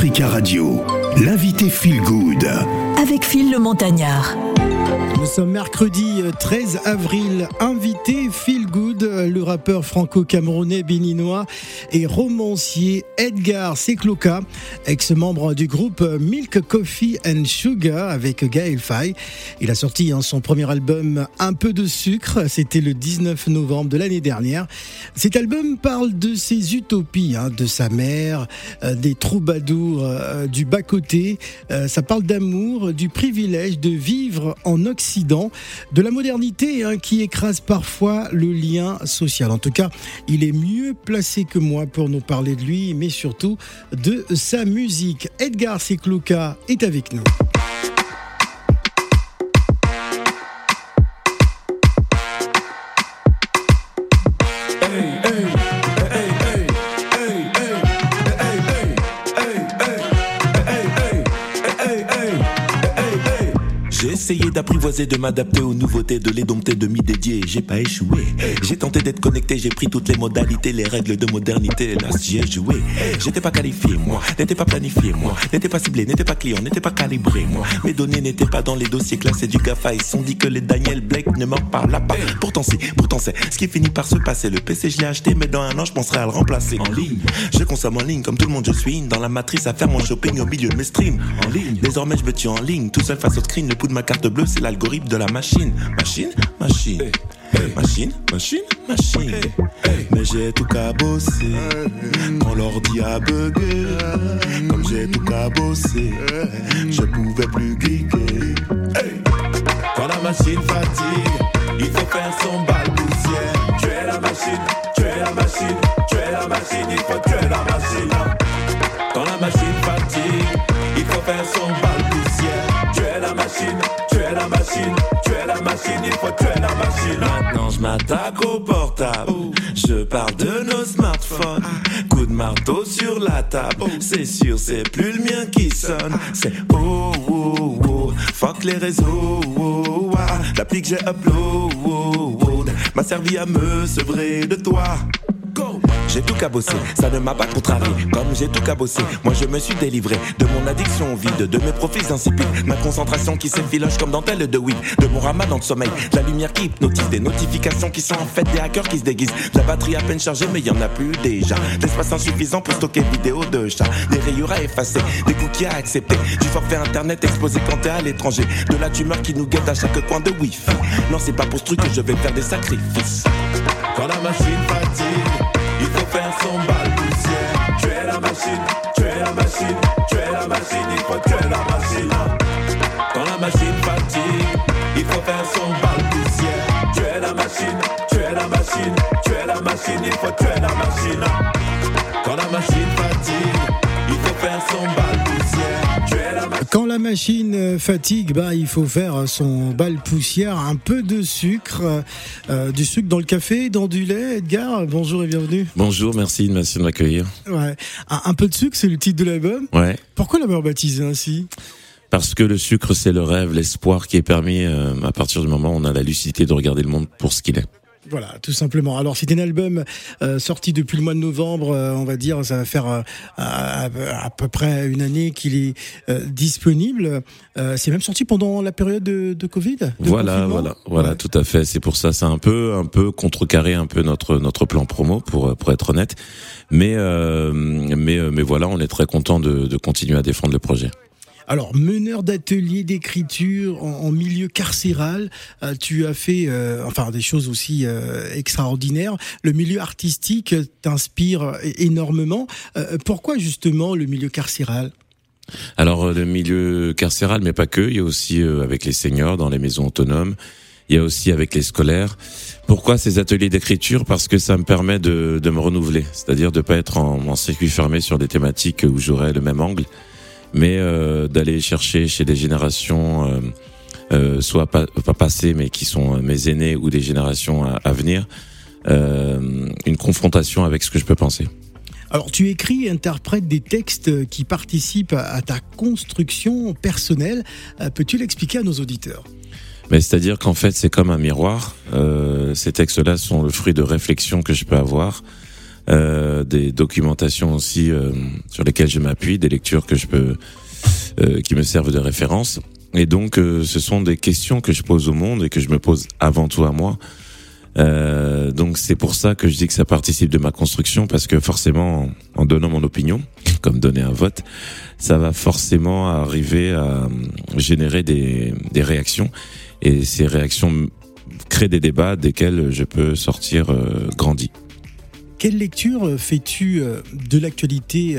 Africa 0.00 0.28
Radio, 0.28 0.80
l'invité 1.22 1.68
Feel 1.68 2.00
Good. 2.00 2.46
Avec 2.96 3.22
Phil 3.22 3.50
le 3.50 3.58
Montagnard. 3.58 4.34
Nous 5.18 5.26
sommes 5.26 5.50
mercredi 5.50 6.22
13 6.40 6.80
avril. 6.86 7.46
Invité 7.60 8.30
Feel 8.30 8.64
Good, 8.64 8.89
le 9.02 9.42
rappeur 9.42 9.84
franco-camerounais 9.84 10.82
béninois 10.82 11.46
et 11.92 12.06
romancier 12.06 13.04
Edgar 13.18 13.76
Sekloka, 13.76 14.40
ex-membre 14.86 15.54
du 15.54 15.66
groupe 15.66 16.02
Milk 16.20 16.60
Coffee 16.62 17.18
and 17.26 17.44
Sugar 17.44 18.10
avec 18.10 18.44
Gaël 18.44 18.78
Faye. 18.78 19.14
Il 19.60 19.70
a 19.70 19.74
sorti 19.74 20.12
hein, 20.12 20.22
son 20.22 20.40
premier 20.40 20.68
album 20.70 21.26
Un 21.38 21.52
peu 21.52 21.72
de 21.72 21.86
sucre, 21.86 22.48
c'était 22.48 22.80
le 22.80 22.94
19 22.94 23.48
novembre 23.48 23.90
de 23.90 23.96
l'année 23.96 24.20
dernière. 24.20 24.66
Cet 25.14 25.36
album 25.36 25.78
parle 25.78 26.18
de 26.18 26.34
ses 26.34 26.74
utopies, 26.74 27.36
hein, 27.36 27.50
de 27.50 27.66
sa 27.66 27.88
mère, 27.88 28.46
euh, 28.82 28.94
des 28.94 29.14
troubadours 29.14 30.04
euh, 30.04 30.46
du 30.46 30.64
bas-côté. 30.64 31.38
Euh, 31.70 31.88
ça 31.88 32.02
parle 32.02 32.22
d'amour, 32.22 32.92
du 32.92 33.08
privilège 33.08 33.78
de 33.78 33.90
vivre 33.90 34.56
en 34.64 34.86
Occident 34.86 35.50
de 35.92 36.02
la 36.02 36.10
modernité 36.10 36.84
hein, 36.84 36.96
qui 36.96 37.22
écrase 37.22 37.60
parfois 37.60 38.28
le 38.32 38.52
lien 38.52 38.89
social. 39.04 39.50
En 39.50 39.58
tout 39.58 39.70
cas, 39.70 39.90
il 40.28 40.44
est 40.44 40.52
mieux 40.52 40.94
placé 40.94 41.44
que 41.44 41.58
moi 41.58 41.86
pour 41.86 42.08
nous 42.08 42.20
parler 42.20 42.56
de 42.56 42.62
lui, 42.62 42.94
mais 42.94 43.08
surtout 43.08 43.56
de 43.92 44.24
sa 44.34 44.64
musique. 44.64 45.28
Edgar 45.38 45.80
Seklouka 45.80 46.56
est 46.68 46.82
avec 46.82 47.12
nous. 47.12 47.24
Essayé 64.30 64.50
d'apprivoiser, 64.50 65.06
de 65.06 65.16
m'adapter 65.16 65.60
aux 65.60 65.74
nouveautés, 65.74 66.20
de 66.20 66.30
les 66.30 66.44
dompter, 66.44 66.74
de 66.76 66.86
m'y 66.86 67.00
dédier. 67.00 67.40
J'ai 67.46 67.62
pas 67.62 67.80
échoué. 67.80 68.24
J'ai 68.62 68.76
tenté 68.76 69.00
d'être 69.00 69.18
connecté, 69.18 69.58
j'ai 69.58 69.70
pris 69.70 69.88
toutes 69.88 70.08
les 70.08 70.16
modalités, 70.16 70.72
les 70.72 70.84
règles 70.84 71.16
de 71.16 71.30
modernité. 71.32 71.96
Là, 71.96 72.10
j'y 72.20 72.40
joué. 72.50 72.76
J'étais 73.18 73.40
pas 73.40 73.50
qualifié, 73.50 73.96
moi. 73.96 74.20
N'étais 74.38 74.54
pas 74.54 74.64
planifié, 74.64 75.12
moi. 75.12 75.34
N'étais 75.52 75.68
pas 75.68 75.80
ciblé, 75.80 76.06
n'étais 76.06 76.22
pas 76.22 76.36
client, 76.36 76.58
n'étais 76.62 76.80
pas 76.80 76.92
calibré, 76.92 77.44
moi. 77.50 77.66
Mes 77.84 77.92
données 77.92 78.20
n'étaient 78.20 78.46
pas 78.46 78.62
dans 78.62 78.76
les 78.76 78.86
dossiers 78.86 79.16
classés 79.16 79.48
du 79.48 79.58
GAFA. 79.58 79.94
Ils 79.94 80.02
sont 80.02 80.22
dit 80.22 80.36
que 80.36 80.46
les 80.46 80.60
Daniel 80.60 81.00
Blake 81.00 81.36
ne 81.36 81.46
m'en 81.46 81.56
parlent 81.56 81.90
pas. 81.90 82.16
Pourtant, 82.40 82.62
si, 82.62 82.76
pourtant, 82.96 83.18
c'est 83.18 83.34
ce 83.50 83.58
qui 83.58 83.66
finit 83.66 83.88
par 83.88 84.06
se 84.06 84.16
passer. 84.16 84.48
Le 84.48 84.60
PC, 84.60 84.90
je 84.90 84.98
l'ai 84.98 85.06
acheté, 85.06 85.34
mais 85.34 85.48
dans 85.48 85.62
un 85.62 85.76
an, 85.76 85.84
je 85.84 85.92
penserai 85.92 86.18
à 86.18 86.24
le 86.24 86.30
remplacer. 86.30 86.78
En 86.78 86.92
ligne. 86.92 87.18
Je 87.52 87.64
consomme 87.64 87.96
en 87.96 88.02
ligne, 88.02 88.22
comme 88.22 88.38
tout 88.38 88.46
le 88.46 88.52
monde, 88.52 88.64
je 88.66 88.72
suis. 88.72 89.00
Dans 89.02 89.18
la 89.18 89.28
matrice 89.28 89.66
à 89.66 89.74
faire 89.74 89.88
mon 89.88 89.98
shopping 89.98 90.38
au 90.38 90.46
milieu 90.46 90.68
de 90.68 90.76
mes 90.76 90.84
streams. 90.84 91.20
En 91.44 91.50
ligne. 91.50 91.78
Désormais, 91.82 92.16
je 92.16 92.24
me 92.24 92.32
tue 92.32 92.48
en 92.48 92.60
ligne. 92.60 92.90
Tout 92.90 93.02
seul 93.02 93.18
face 93.18 93.36
au 93.36 93.42
screen, 93.42 93.68
le 93.68 93.74
pouls 93.74 93.88
de 93.88 93.92
ma 93.92 94.04
carte 94.04 94.19
bleue, 94.28 94.46
c'est 94.46 94.60
l'algorithme 94.60 95.08
de 95.08 95.16
la 95.16 95.26
machine. 95.26 95.72
Machine, 95.96 96.30
machine. 96.58 97.10
Machine, 97.74 98.12
machine, 98.32 98.62
machine. 98.88 99.40
Mais 100.12 100.24
j'ai 100.24 100.52
tout 100.52 100.64
cabossé. 100.64 101.52
Quand 102.40 102.54
l'ordi 102.54 103.00
a 103.00 103.18
bugué. 103.18 103.86
Comme 104.68 104.84
j'ai 104.88 105.08
tout 105.10 105.24
cabossé. 105.24 106.12
Je 106.90 107.02
pouvais 107.02 107.46
plus 107.46 107.76
geeker. 107.80 108.54
Quand 109.96 110.06
la 110.06 110.18
machine 110.22 110.62
fatigue, 110.62 111.30
il 111.78 111.86
faut 111.86 112.06
faire 112.06 112.32
son 112.42 112.62
bal 112.64 112.84
poussière. 112.94 113.52
Tu 113.80 113.86
es 113.88 114.06
la 114.06 114.18
machine, 114.20 114.60
tu 114.96 115.02
es 115.02 115.18
la 115.18 115.32
machine, 115.32 115.76
tu 116.08 116.16
es 116.16 116.32
la 116.32 116.46
machine, 116.46 116.86
il 116.90 116.98
faut 116.98 117.20
tuer 117.26 117.48
la 117.48 117.62
machine. 117.64 118.10
Quand 119.12 119.24
la 119.24 119.38
machine 119.38 119.74
fatigue, 119.82 120.58
il 120.96 121.04
faut 121.04 121.20
faire 121.22 121.44
son 121.54 121.68
bal 121.82 121.89
Maintenant 127.20 127.70
je 127.70 127.80
m'attaque 127.80 128.44
au 128.44 128.60
portable, 128.60 129.32
je 129.74 130.04
parle 130.04 130.34
de 130.36 130.62
nos 130.64 130.84
smartphones. 130.84 131.64
Coup 132.08 132.26
de 132.26 132.32
marteau 132.32 132.84
sur 132.84 133.18
la 133.18 133.42
table, 133.42 133.84
c'est 134.00 134.24
sûr 134.24 134.58
c'est 134.58 134.88
plus 134.90 135.12
le 135.12 135.24
mien 135.24 135.46
qui 135.50 135.70
sonne. 135.70 136.18
C'est 136.32 136.52
oh 136.72 137.12
oh 137.28 137.78
oh, 137.88 138.12
fuck 138.32 138.64
les 138.64 138.76
réseaux. 138.76 139.40
Oh, 139.58 140.10
ah. 140.16 140.38
L'appli 140.56 140.82
que 140.82 140.88
j'ai 140.88 140.98
upload 141.06 142.70
m'a 142.94 143.02
servi 143.02 143.38
à 143.38 143.46
me 143.46 143.86
sevrer 143.86 144.46
de 144.46 144.56
toi. 144.56 144.84
J'ai 146.12 146.22
tout 146.22 146.34
cabossé, 146.34 146.72
ça 147.00 147.08
ne 147.08 147.18
m'a 147.20 147.34
pas 147.34 147.46
contrarié. 147.46 147.86
Comme 148.12 148.34
j'ai 148.34 148.48
tout 148.48 148.60
cabossé, 148.62 149.00
moi 149.22 149.32
je 149.32 149.46
me 149.46 149.58
suis 149.60 149.74
délivré 149.76 150.18
de 150.38 150.46
mon 150.46 150.66
addiction 150.66 151.12
au 151.12 151.16
vide, 151.16 151.48
de 151.48 151.58
mes 151.58 151.72
profils 151.72 152.12
insipides, 152.12 152.66
ma 152.66 152.74
concentration 152.76 153.36
qui 153.36 153.48
s'effiloche 153.48 153.96
comme 153.96 154.10
dentelle 154.10 154.50
de 154.50 154.58
weed, 154.58 154.76
de 154.98 155.06
mon 155.06 155.20
ramadan 155.20 155.58
de 155.58 155.62
sommeil, 155.62 155.90
la 156.12 156.22
lumière 156.22 156.52
qui 156.52 156.64
hypnotise, 156.64 157.08
des 157.10 157.20
notifications 157.20 157.90
qui 157.90 158.00
sont 158.00 158.14
en 158.14 158.26
fait 158.26 158.42
des 158.52 158.58
hackers 158.58 158.88
qui 158.88 158.98
se 158.98 159.04
déguisent, 159.04 159.32
la 159.54 159.62
batterie 159.62 159.94
à 159.94 160.00
peine 160.00 160.18
chargée 160.18 160.46
mais 160.52 160.60
y 160.60 160.70
en 160.70 160.80
a 160.80 160.88
plus 160.88 161.12
déjà, 161.22 161.54
l'espace 161.80 162.12
insuffisant 162.12 162.60
pour 162.60 162.74
stocker 162.74 163.02
vidéos 163.12 163.44
de 163.44 163.68
chat, 163.68 163.88
des 164.10 164.18
rayures 164.18 164.50
à 164.50 164.60
effacer, 164.62 165.00
des 165.28 165.34
cookies 165.34 165.66
à 165.66 165.76
accepter, 165.76 166.16
du 166.40 166.48
forfait 166.48 166.76
internet 166.76 167.22
exposé 167.22 167.60
quand 167.70 167.76
t'es 167.82 167.90
à 167.90 168.00
l'étranger, 168.00 168.42
de 168.68 168.76
la 168.76 168.90
tumeur 168.90 169.22
qui 169.22 169.32
nous 169.32 169.46
guette 169.46 169.68
à 169.68 169.74
chaque 169.74 170.04
coin 170.08 170.18
de 170.18 170.32
wifi. 170.40 170.70
Non 171.12 171.18
c'est 171.20 171.32
pas 171.34 171.46
pour 171.46 171.60
ce 171.60 171.64
truc 171.64 171.80
que 171.80 171.90
je 171.94 172.00
vais 172.00 172.16
faire 172.16 172.32
des 172.32 172.42
sacrifices. 172.42 173.24
Quand 173.96 174.06
la 174.06 174.18
machine 174.20 174.58
es 190.04 190.10
la 190.10 190.10
machine, 190.10 190.10
il 190.10 190.12
faut 190.12 190.32
tuer 190.38 190.60
la 190.60 190.74
machine. 190.74 191.24
Quand 192.24 192.36
la 192.36 192.48
machine 192.50 192.86
fatigue, 192.96 193.60
il 194.08 194.14
faut 194.14 194.34
faire 194.34 194.62
son 194.70 194.84
bal 194.96 195.24
poussière. 195.24 196.34
La 196.34 196.46
machine. 196.46 196.66
Quand 196.70 196.86
la 196.86 196.98
machine 196.98 197.78
fatigue, 197.78 198.32
bah, 198.32 198.54
il 198.54 198.66
faut 198.66 198.86
faire 198.86 199.28
son 199.28 199.70
bal 199.70 199.96
poussière, 200.02 200.58
un 200.58 200.76
peu 200.76 201.02
de 201.02 201.22
sucre, 201.22 202.02
euh, 202.48 202.72
du 202.72 202.84
sucre 202.84 203.08
dans 203.08 203.18
le 203.18 203.24
café, 203.24 203.70
dans 203.70 203.88
du 203.88 204.04
lait. 204.04 204.38
Edgar, 204.38 204.86
bonjour 204.86 205.24
et 205.24 205.26
bienvenue. 205.26 205.66
Bonjour, 205.76 206.14
merci, 206.14 206.48
merci 206.50 206.78
de 206.78 206.84
m'accueillir. 206.84 207.26
Ouais. 207.46 207.76
Un, 208.08 208.20
un 208.24 208.34
peu 208.34 208.48
de 208.48 208.54
sucre, 208.54 208.76
c'est 208.76 208.88
le 208.88 208.98
titre 208.98 209.22
de 209.24 209.30
l'album. 209.30 209.66
Ouais. 209.72 209.96
Pourquoi 210.14 210.38
l'avoir 210.38 210.62
baptisé 210.62 211.04
ainsi? 211.04 211.46
Parce 212.10 212.34
que 212.34 212.42
le 212.42 212.58
sucre, 212.58 212.94
c'est 212.94 213.12
le 213.12 213.22
rêve, 213.22 213.52
l'espoir 213.52 214.06
qui 214.08 214.16
est 214.16 214.22
permis 214.22 214.64
euh, 214.64 214.94
à 215.04 215.12
partir 215.12 215.42
du 215.42 215.48
moment 215.48 215.72
où 215.72 215.76
on 215.76 215.84
a 215.84 215.92
la 215.92 216.02
lucidité 216.02 216.44
de 216.44 216.52
regarder 216.52 216.82
le 216.82 216.88
monde 216.88 217.06
pour 217.18 217.32
ce 217.32 217.42
qu'il 217.42 217.58
est. 217.58 217.66
Voilà, 218.10 218.34
tout 218.42 218.52
simplement. 218.52 218.98
Alors, 218.98 219.16
c'est 219.16 219.30
un 219.32 219.38
album 219.38 219.84
euh, 220.22 220.38
sorti 220.38 220.72
depuis 220.72 220.96
le 220.96 221.02
mois 221.02 221.14
de 221.14 221.18
novembre, 221.20 221.70
euh, 221.70 221.92
on 221.94 222.04
va 222.04 222.16
dire, 222.16 222.44
ça 222.44 222.56
va 222.58 222.64
faire 222.64 222.86
euh, 222.86 223.02
à, 223.36 223.84
à, 223.84 224.30
peu 224.30 224.48
près 224.48 224.88
une 224.88 225.02
année 225.02 225.30
qu'il 225.30 225.54
est 225.56 225.74
euh, 226.08 226.20
disponible. 226.26 227.22
Euh, 227.56 227.76
c'est 227.76 227.90
même 227.90 228.00
sorti 228.00 228.24
pendant 228.24 228.62
la 228.62 228.72
période 228.72 229.02
de, 229.02 229.32
de 229.34 229.46
Covid. 229.46 229.76
de 229.76 229.90
Voilà, 230.00 230.46
voilà, 230.46 230.74
voilà, 230.86 231.10
Ouais. 231.10 231.16
tout 231.16 231.30
à 231.34 231.44
fait. 231.44 231.64
C'est 231.64 231.80
pour 231.80 231.96
ça, 231.96 232.12
c'est 232.12 232.24
un 232.24 232.38
peu, 232.38 232.74
un 232.74 232.84
peu 232.86 233.12
contrecarré 233.12 233.74
un 233.74 233.86
peu 233.86 234.02
notre 234.02 234.38
notre 234.38 234.66
plan 234.66 234.84
promo 234.86 235.20
pour 235.20 235.56
pour 235.56 235.72
être 235.72 235.90
honnête. 235.90 236.16
Mais 236.70 236.94
euh, 236.96 237.52
mais 237.52 238.18
euh, 238.18 238.30
mais 238.32 238.42
voilà, 238.42 238.68
on 238.68 238.78
est 238.80 238.88
très 238.88 239.06
content 239.06 239.40
de, 239.40 239.66
de 239.66 239.76
continuer 239.76 240.16
à 240.18 240.22
défendre 240.22 240.52
le 240.52 240.58
projet. 240.58 240.90
Alors, 241.50 241.74
meneur 241.74 242.22
d'atelier 242.22 242.84
d'écriture 242.84 243.82
en, 243.82 244.12
milieu 244.12 244.46
carcéral, 244.46 245.32
euh, 245.64 245.74
tu 245.74 246.06
as 246.06 246.14
fait, 246.14 246.44
euh, 246.46 246.84
enfin, 246.86 247.10
des 247.10 247.20
choses 247.20 247.48
aussi 247.48 247.86
euh, 247.86 248.32
extraordinaires. 248.32 249.16
Le 249.42 249.50
milieu 249.50 249.80
artistique 249.80 250.54
t'inspire 250.80 251.58
énormément. 251.76 252.46
Euh, 252.76 252.98
pourquoi 253.04 253.36
justement 253.36 253.96
le 253.96 254.06
milieu 254.06 254.28
carcéral? 254.28 254.92
Alors 255.76 256.12
le 256.12 256.24
milieu 256.24 256.94
carcéral, 256.96 257.40
mais 257.42 257.52
pas 257.52 257.66
que. 257.66 257.80
Il 257.80 257.96
y 257.96 257.98
a 257.98 258.04
aussi 258.04 258.40
avec 258.40 258.84
les 258.84 258.92
seniors 258.92 259.36
dans 259.36 259.48
les 259.48 259.58
maisons 259.58 259.88
autonomes. 259.88 260.36
Il 260.88 260.94
y 260.94 260.98
a 261.00 261.02
aussi 261.02 261.32
avec 261.32 261.52
les 261.52 261.62
scolaires. 261.62 262.16
Pourquoi 262.68 262.96
ces 262.96 263.18
ateliers 263.18 263.48
d'écriture? 263.48 264.04
Parce 264.04 264.28
que 264.28 264.38
ça 264.38 264.56
me 264.56 264.62
permet 264.62 265.00
de, 265.00 265.40
me 265.42 265.58
renouveler, 265.58 266.04
c'est-à-dire 266.12 266.52
de 266.52 266.60
pas 266.60 266.76
être 266.76 266.98
en 266.98 267.34
circuit 267.34 267.68
fermé 267.68 268.00
sur 268.00 268.18
des 268.18 268.28
thématiques 268.28 268.86
où 268.88 268.98
j'aurais 268.98 269.32
le 269.32 269.40
même 269.40 269.60
angle, 269.60 269.84
mais 270.54 270.76
euh, 270.78 271.28
d'aller 271.28 271.60
chercher 271.60 272.08
chez 272.08 272.24
des 272.24 272.36
générations, 272.36 273.24
euh, 273.24 273.40
euh, 274.12 274.40
soit 274.40 274.66
pas, 274.66 274.86
pas 274.86 275.14
passées, 275.14 275.54
mais 275.54 275.70
qui 275.70 275.84
sont 275.84 276.18
mes 276.18 276.48
aînés 276.48 276.76
ou 276.76 276.90
des 276.90 277.00
générations 277.00 277.64
à, 277.64 277.78
à 277.84 277.92
venir, 277.92 278.26
une 278.86 279.96
confrontation 279.98 280.64
avec 280.64 280.82
ce 280.82 280.90
que 280.90 280.98
je 280.98 281.04
peux 281.04 281.14
penser. 281.14 281.46
Alors, 282.10 282.30
tu 282.30 282.48
écris 282.48 282.86
et 282.86 282.90
interprètes 282.90 283.46
des 283.46 283.60
textes 283.60 284.26
qui 284.28 284.44
participent 284.44 285.12
à, 285.12 285.42
ta 285.42 285.60
construction 285.76 286.72
personnelle. 286.72 287.44
Peux-tu 287.94 288.16
l'expliquer 288.16 288.58
à 288.58 288.62
nos 288.62 288.72
auditeurs? 288.72 289.22
Mais 289.90 290.00
c'est-à-dire 290.00 290.38
qu'en 290.38 290.54
fait, 290.54 290.70
c'est 290.72 290.88
comme 290.88 291.10
un 291.10 291.18
miroir. 291.18 291.74
Euh, 291.92 292.54
ces 292.54 292.72
textes-là 292.72 293.16
sont 293.16 293.42
le 293.42 293.50
fruit 293.50 293.74
de 293.74 293.82
réflexions 293.82 294.42
que 294.42 294.54
je 294.54 294.64
peux 294.64 294.76
avoir, 294.76 295.22
des 295.90 296.72
documentations 296.72 297.54
aussi 297.54 297.90
euh, 297.90 298.12
sur 298.50 298.64
lesquelles 298.64 298.88
je 298.88 299.00
m'appuie, 299.00 299.38
des 299.38 299.48
lectures 299.48 299.86
que 299.86 299.96
je 299.96 300.06
peux, 300.06 300.36
euh, 301.20 301.40
qui 301.40 301.54
me 301.54 301.62
servent 301.62 301.92
de 301.92 301.98
référence. 301.98 302.60
Et 302.94 303.06
donc, 303.06 303.36
ce 303.36 303.78
sont 303.78 304.02
des 304.02 304.16
questions 304.16 304.60
que 304.60 304.72
je 304.72 304.82
pose 304.82 305.08
au 305.08 305.12
monde 305.12 305.44
et 305.44 305.48
que 305.48 305.60
je 305.60 305.68
me 305.68 305.78
pose 305.78 306.08
avant 306.18 306.48
tout 306.48 306.64
à 306.64 306.72
moi. 306.72 306.98
donc, 307.76 308.78
c'est 308.78 308.96
pour 308.96 309.14
ça 309.14 309.36
que 309.36 309.46
je 309.46 309.56
dis 309.56 309.68
que 309.68 309.72
ça 309.72 309.84
participe 309.84 310.28
de 310.28 310.38
ma 310.38 310.50
construction, 310.50 311.06
parce 311.06 311.28
que 311.28 311.38
forcément, 311.38 312.10
en 312.34 312.46
donnant 312.46 312.68
mon 312.68 312.82
opinion, 312.82 313.22
comme 313.62 313.78
donner 313.78 314.00
un 314.00 314.10
vote, 314.10 314.42
ça 314.98 315.18
va 315.18 315.32
forcément 315.32 316.08
arriver 316.08 316.72
à 316.72 317.08
générer 317.56 318.02
des, 318.02 318.52
des 318.72 318.82
réactions. 318.82 319.30
Et 319.82 320.04
ces 320.04 320.26
réactions 320.26 320.90
créent 321.48 321.68
des 321.68 321.78
débats 321.78 322.16
desquels 322.16 322.72
je 322.72 322.82
peux 322.82 323.14
sortir 323.14 323.72
grandi. 324.16 324.50
Quelle 325.40 325.58
lecture 325.58 326.20
fais-tu 326.20 326.82
de 327.12 327.38
l'actualité 327.38 328.16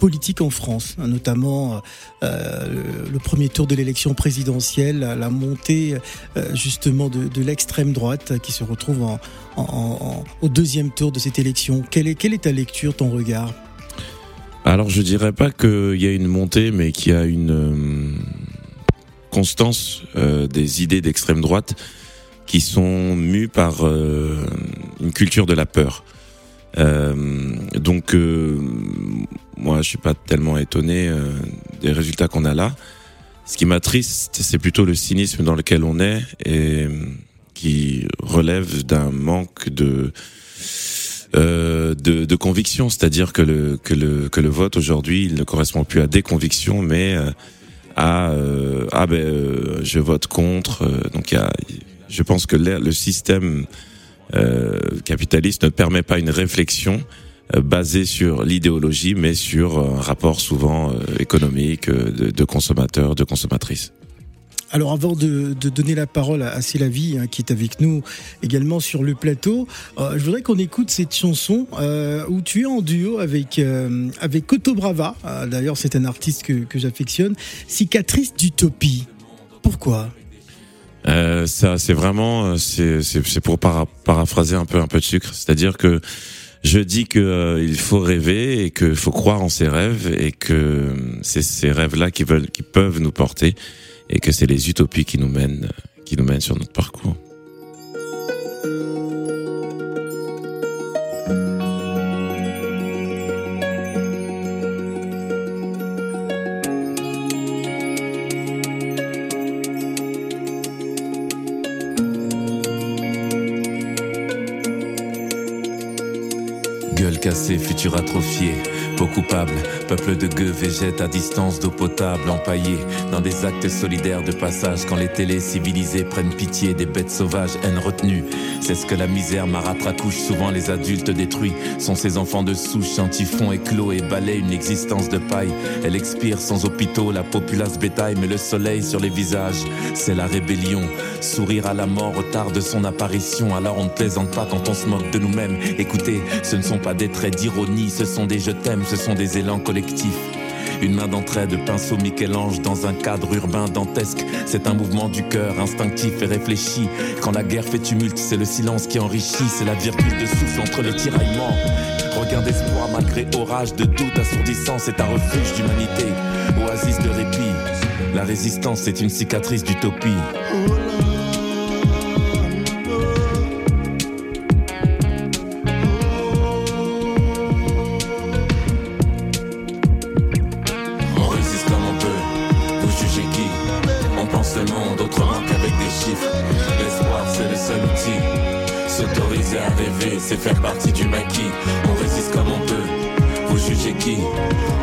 politique 0.00 0.40
en 0.40 0.50
France, 0.50 0.96
hein, 0.98 1.06
notamment 1.06 1.82
euh, 2.24 2.66
le 3.12 3.18
premier 3.18 3.48
tour 3.48 3.68
de 3.68 3.76
l'élection 3.76 4.14
présidentielle, 4.14 5.00
la 5.00 5.30
montée 5.30 5.96
euh, 6.36 6.54
justement 6.54 7.08
de, 7.08 7.42
l'extrême 7.42 7.92
droite 7.92 8.38
qui 8.42 8.50
se 8.50 8.64
retrouve 8.64 9.18
au 9.56 10.48
deuxième 10.48 10.90
tour 10.90 11.12
de 11.12 11.18
cette 11.20 11.38
élection? 11.38 11.84
Quelle 11.88 12.08
est, 12.08 12.42
ta 12.42 12.50
lecture, 12.50 12.96
ton 12.96 13.10
regard? 13.10 13.52
Alors 14.64 14.90
je 14.90 15.02
dirais 15.02 15.32
pas 15.32 15.50
qu'il 15.50 16.00
y 16.00 16.06
a 16.06 16.12
une 16.12 16.26
montée, 16.26 16.70
mais 16.70 16.92
qu'il 16.92 17.12
y 17.12 17.16
a 17.16 17.24
une 17.24 17.50
euh, 17.50 18.14
constance 19.30 20.02
des 20.16 20.82
idées 20.82 21.00
d'extrême 21.00 21.40
droite 21.40 21.74
qui 22.46 22.60
sont 22.60 23.14
mues 23.14 23.48
par 23.48 23.86
une 23.86 25.12
culture 25.14 25.46
de 25.46 25.54
la 25.54 25.66
peur. 25.66 26.02
Euh, 26.78 27.14
donc 27.74 28.14
euh, 28.14 28.58
moi 29.56 29.78
je 29.82 29.88
suis 29.88 29.98
pas 29.98 30.14
tellement 30.14 30.56
étonné 30.56 31.08
euh, 31.08 31.32
des 31.80 31.92
résultats 31.92 32.28
qu'on 32.28 32.44
a 32.44 32.54
là. 32.54 32.74
Ce 33.44 33.56
qui 33.56 33.66
m'attriste, 33.66 34.38
c'est 34.40 34.58
plutôt 34.58 34.84
le 34.84 34.94
cynisme 34.94 35.42
dans 35.42 35.56
lequel 35.56 35.82
on 35.82 35.98
est 35.98 36.22
et 36.44 36.86
qui 37.54 38.06
relève 38.20 38.84
d'un 38.84 39.10
manque 39.10 39.68
de 39.68 40.12
euh, 41.36 41.94
de, 41.94 42.24
de, 42.24 42.36
conviction, 42.36 42.88
c'est-à-dire 42.88 43.32
que 43.32 43.42
le 43.42 43.76
que 43.82 43.94
le 43.94 44.28
que 44.28 44.40
le 44.40 44.48
vote 44.48 44.76
aujourd'hui, 44.76 45.24
il 45.24 45.34
ne 45.34 45.42
correspond 45.42 45.84
plus 45.84 46.00
à 46.00 46.06
des 46.06 46.22
convictions, 46.22 46.82
mais 46.82 47.16
à 47.96 48.32
ah 48.92 49.06
ben 49.06 49.82
je 49.82 49.98
vote 49.98 50.26
contre. 50.28 50.88
donc 51.12 51.32
y 51.32 51.36
a, 51.36 51.52
je 52.08 52.22
pense 52.22 52.46
que 52.46 52.56
le 52.56 52.92
système 52.92 53.66
euh, 53.66 53.89
capitaliste 55.04 55.64
ne 55.64 55.68
permet 55.68 56.02
pas 56.02 56.18
une 56.18 56.30
réflexion 56.30 57.02
euh, 57.56 57.60
basée 57.60 58.04
sur 58.04 58.44
l'idéologie, 58.44 59.14
mais 59.14 59.34
sur 59.34 59.78
un 59.78 60.00
rapport 60.00 60.40
souvent 60.40 60.90
euh, 60.90 61.00
économique 61.18 61.90
de, 61.90 62.30
de 62.30 62.44
consommateurs, 62.44 63.14
de 63.14 63.24
consommatrices. 63.24 63.92
Alors 64.72 64.92
avant 64.92 65.14
de, 65.14 65.52
de, 65.52 65.68
donner 65.68 65.96
la 65.96 66.06
parole 66.06 66.42
à, 66.42 66.54
à 66.54 66.88
vie 66.88 67.18
hein, 67.18 67.26
qui 67.26 67.42
est 67.42 67.50
avec 67.50 67.80
nous 67.80 68.02
également 68.42 68.78
sur 68.78 69.02
le 69.02 69.16
plateau, 69.16 69.66
euh, 69.98 70.12
je 70.16 70.24
voudrais 70.24 70.42
qu'on 70.42 70.58
écoute 70.58 70.90
cette 70.90 71.14
chanson 71.14 71.66
euh, 71.80 72.24
où 72.28 72.40
tu 72.40 72.62
es 72.62 72.66
en 72.66 72.80
duo 72.80 73.18
avec 73.18 73.58
euh, 73.58 74.08
avec 74.20 74.46
Coto 74.46 74.74
Brava. 74.74 75.16
D'ailleurs, 75.48 75.76
c'est 75.76 75.96
un 75.96 76.04
artiste 76.04 76.44
que, 76.44 76.52
que 76.52 76.78
j'affectionne. 76.78 77.34
Cicatrice 77.66 78.32
d'utopie. 78.34 79.06
Pourquoi? 79.62 80.08
Euh, 81.08 81.46
ça, 81.46 81.78
c'est 81.78 81.92
vraiment, 81.92 82.54
euh, 82.54 82.56
c'est, 82.56 83.40
pour 83.40 83.58
paraphraser 83.58 84.56
un 84.56 84.66
peu 84.66 84.78
un 84.78 84.86
peu 84.86 84.98
de 84.98 85.04
sucre. 85.04 85.34
C'est-à-dire 85.34 85.76
que 85.76 86.00
je 86.62 86.78
dis 86.78 87.06
que 87.06 87.18
euh, 87.18 87.64
il 87.64 87.78
faut 87.78 88.00
rêver 88.00 88.64
et 88.64 88.70
qu'il 88.70 88.96
faut 88.96 89.10
croire 89.10 89.42
en 89.42 89.48
ses 89.48 89.68
rêves 89.68 90.14
et 90.18 90.32
que 90.32 90.92
c'est 91.22 91.42
ces 91.42 91.70
rêves-là 91.70 92.10
qui 92.10 92.24
veulent, 92.24 92.50
qui 92.50 92.62
peuvent 92.62 93.00
nous 93.00 93.12
porter 93.12 93.54
et 94.10 94.20
que 94.20 94.32
c'est 94.32 94.46
les 94.46 94.68
utopies 94.68 95.04
qui 95.04 95.18
nous 95.18 95.28
mènent, 95.28 95.70
qui 96.04 96.16
nous 96.16 96.24
mènent 96.24 96.40
sur 96.40 96.56
notre 96.56 96.72
parcours. 96.72 97.16
Futur 117.58 117.96
atrophié, 117.96 118.54
peau 119.00 119.06
coupable, 119.06 119.54
peuple 119.88 120.14
de 120.14 120.26
gueux 120.26 120.50
végète 120.50 121.00
à 121.00 121.08
distance 121.08 121.58
d'eau 121.58 121.70
potable, 121.70 122.28
empaillé 122.28 122.76
dans 123.10 123.22
des 123.22 123.46
actes 123.46 123.70
solidaires 123.70 124.22
de 124.22 124.30
passage 124.30 124.84
quand 124.86 124.96
les 124.96 125.08
télés 125.08 125.40
civilisées 125.40 126.04
prennent 126.04 126.34
pitié 126.34 126.74
des 126.74 126.84
bêtes 126.84 127.10
sauvages, 127.10 127.56
haine 127.62 127.78
retenue. 127.78 128.24
C'est 128.60 128.74
ce 128.74 128.84
que 128.84 128.94
la 128.94 129.06
misère 129.06 129.46
marâtre 129.46 129.86
accouche, 129.86 130.18
souvent 130.18 130.50
les 130.50 130.68
adultes 130.68 131.10
détruits 131.10 131.54
sont 131.78 131.94
ces 131.94 132.18
enfants 132.18 132.42
de 132.42 132.52
souche, 132.52 132.98
un 132.98 133.08
typhon 133.08 133.52
éclos 133.52 133.92
et 133.92 134.02
balaie 134.02 134.36
une 134.36 134.52
existence 134.52 135.08
de 135.08 135.16
paille. 135.16 135.52
Elle 135.82 135.96
expire 135.96 136.38
sans 136.38 136.66
hôpitaux, 136.66 137.10
la 137.10 137.22
populace 137.22 137.78
bétail, 137.78 138.16
mais 138.20 138.26
le 138.26 138.36
soleil 138.36 138.82
sur 138.82 139.00
les 139.00 139.08
visages, 139.08 139.64
c'est 139.94 140.14
la 140.14 140.26
rébellion. 140.26 140.82
Sourire 141.22 141.66
à 141.66 141.72
la 141.72 141.86
mort 141.86 142.14
retarde 142.14 142.60
son 142.60 142.84
apparition, 142.84 143.56
alors 143.56 143.78
on 143.78 143.84
ne 143.84 143.88
plaisante 143.88 144.30
pas 144.30 144.46
quand 144.50 144.68
on 144.68 144.74
se 144.74 144.86
moque 144.86 145.10
de 145.10 145.18
nous-mêmes. 145.18 145.56
Écoutez, 145.78 146.20
ce 146.42 146.56
ne 146.56 146.62
sont 146.62 146.78
pas 146.78 146.92
des 146.92 147.08
traits 147.08 147.36
d'ironie, 147.36 147.88
ce 147.88 148.04
sont 148.04 148.26
des 148.26 148.38
je 148.38 148.50
t'aime, 148.50 148.82
ce 148.90 148.96
sont 148.96 149.14
des 149.14 149.38
élans 149.38 149.60
collectifs. 149.60 150.18
Une 150.82 150.94
main 150.94 151.06
d'entraide, 151.06 151.64
pinceau 151.64 151.96
Michel-Ange 151.96 152.60
dans 152.60 152.88
un 152.88 152.92
cadre 152.92 153.32
urbain 153.32 153.66
dantesque. 153.66 154.26
C'est 154.46 154.66
un 154.66 154.74
mouvement 154.74 155.08
du 155.08 155.22
cœur 155.22 155.60
instinctif 155.60 156.20
et 156.22 156.26
réfléchi. 156.26 156.88
Quand 157.20 157.30
la 157.30 157.44
guerre 157.44 157.64
fait 157.64 157.78
tumulte, 157.78 158.18
c'est 158.18 158.36
le 158.36 158.44
silence 158.44 158.88
qui 158.88 158.98
enrichit. 158.98 159.48
C'est 159.48 159.64
la 159.64 159.74
virgule 159.74 160.18
de 160.18 160.26
souffle 160.26 160.60
entre 160.60 160.82
les 160.82 160.96
tiraillements. 160.96 161.54
Regarde 162.18 162.44
d'espoir 162.44 162.88
malgré 162.92 163.28
orage 163.36 163.74
de 163.76 163.84
doute 163.84 164.18
assourdissant. 164.18 164.78
C'est 164.80 165.00
un 165.00 165.06
refuge 165.06 165.54
d'humanité, 165.54 166.06
oasis 166.66 166.98
de 166.98 167.10
répit. 167.10 168.16
La 168.16 168.24
résistance 168.24 168.88
est 168.88 169.00
une 169.00 169.10
cicatrice 169.10 169.62
d'utopie. 169.62 170.18
C'est 190.20 190.36
faire 190.36 190.60
partie 190.60 190.92
du 190.92 191.06
maquis. 191.08 191.50
On 191.88 191.94
résiste 192.00 192.32
comme 192.32 192.46
on 192.48 192.66
peut. 192.66 192.86
Vous 193.48 193.58
jugez 193.58 193.94
qui? 193.94 194.18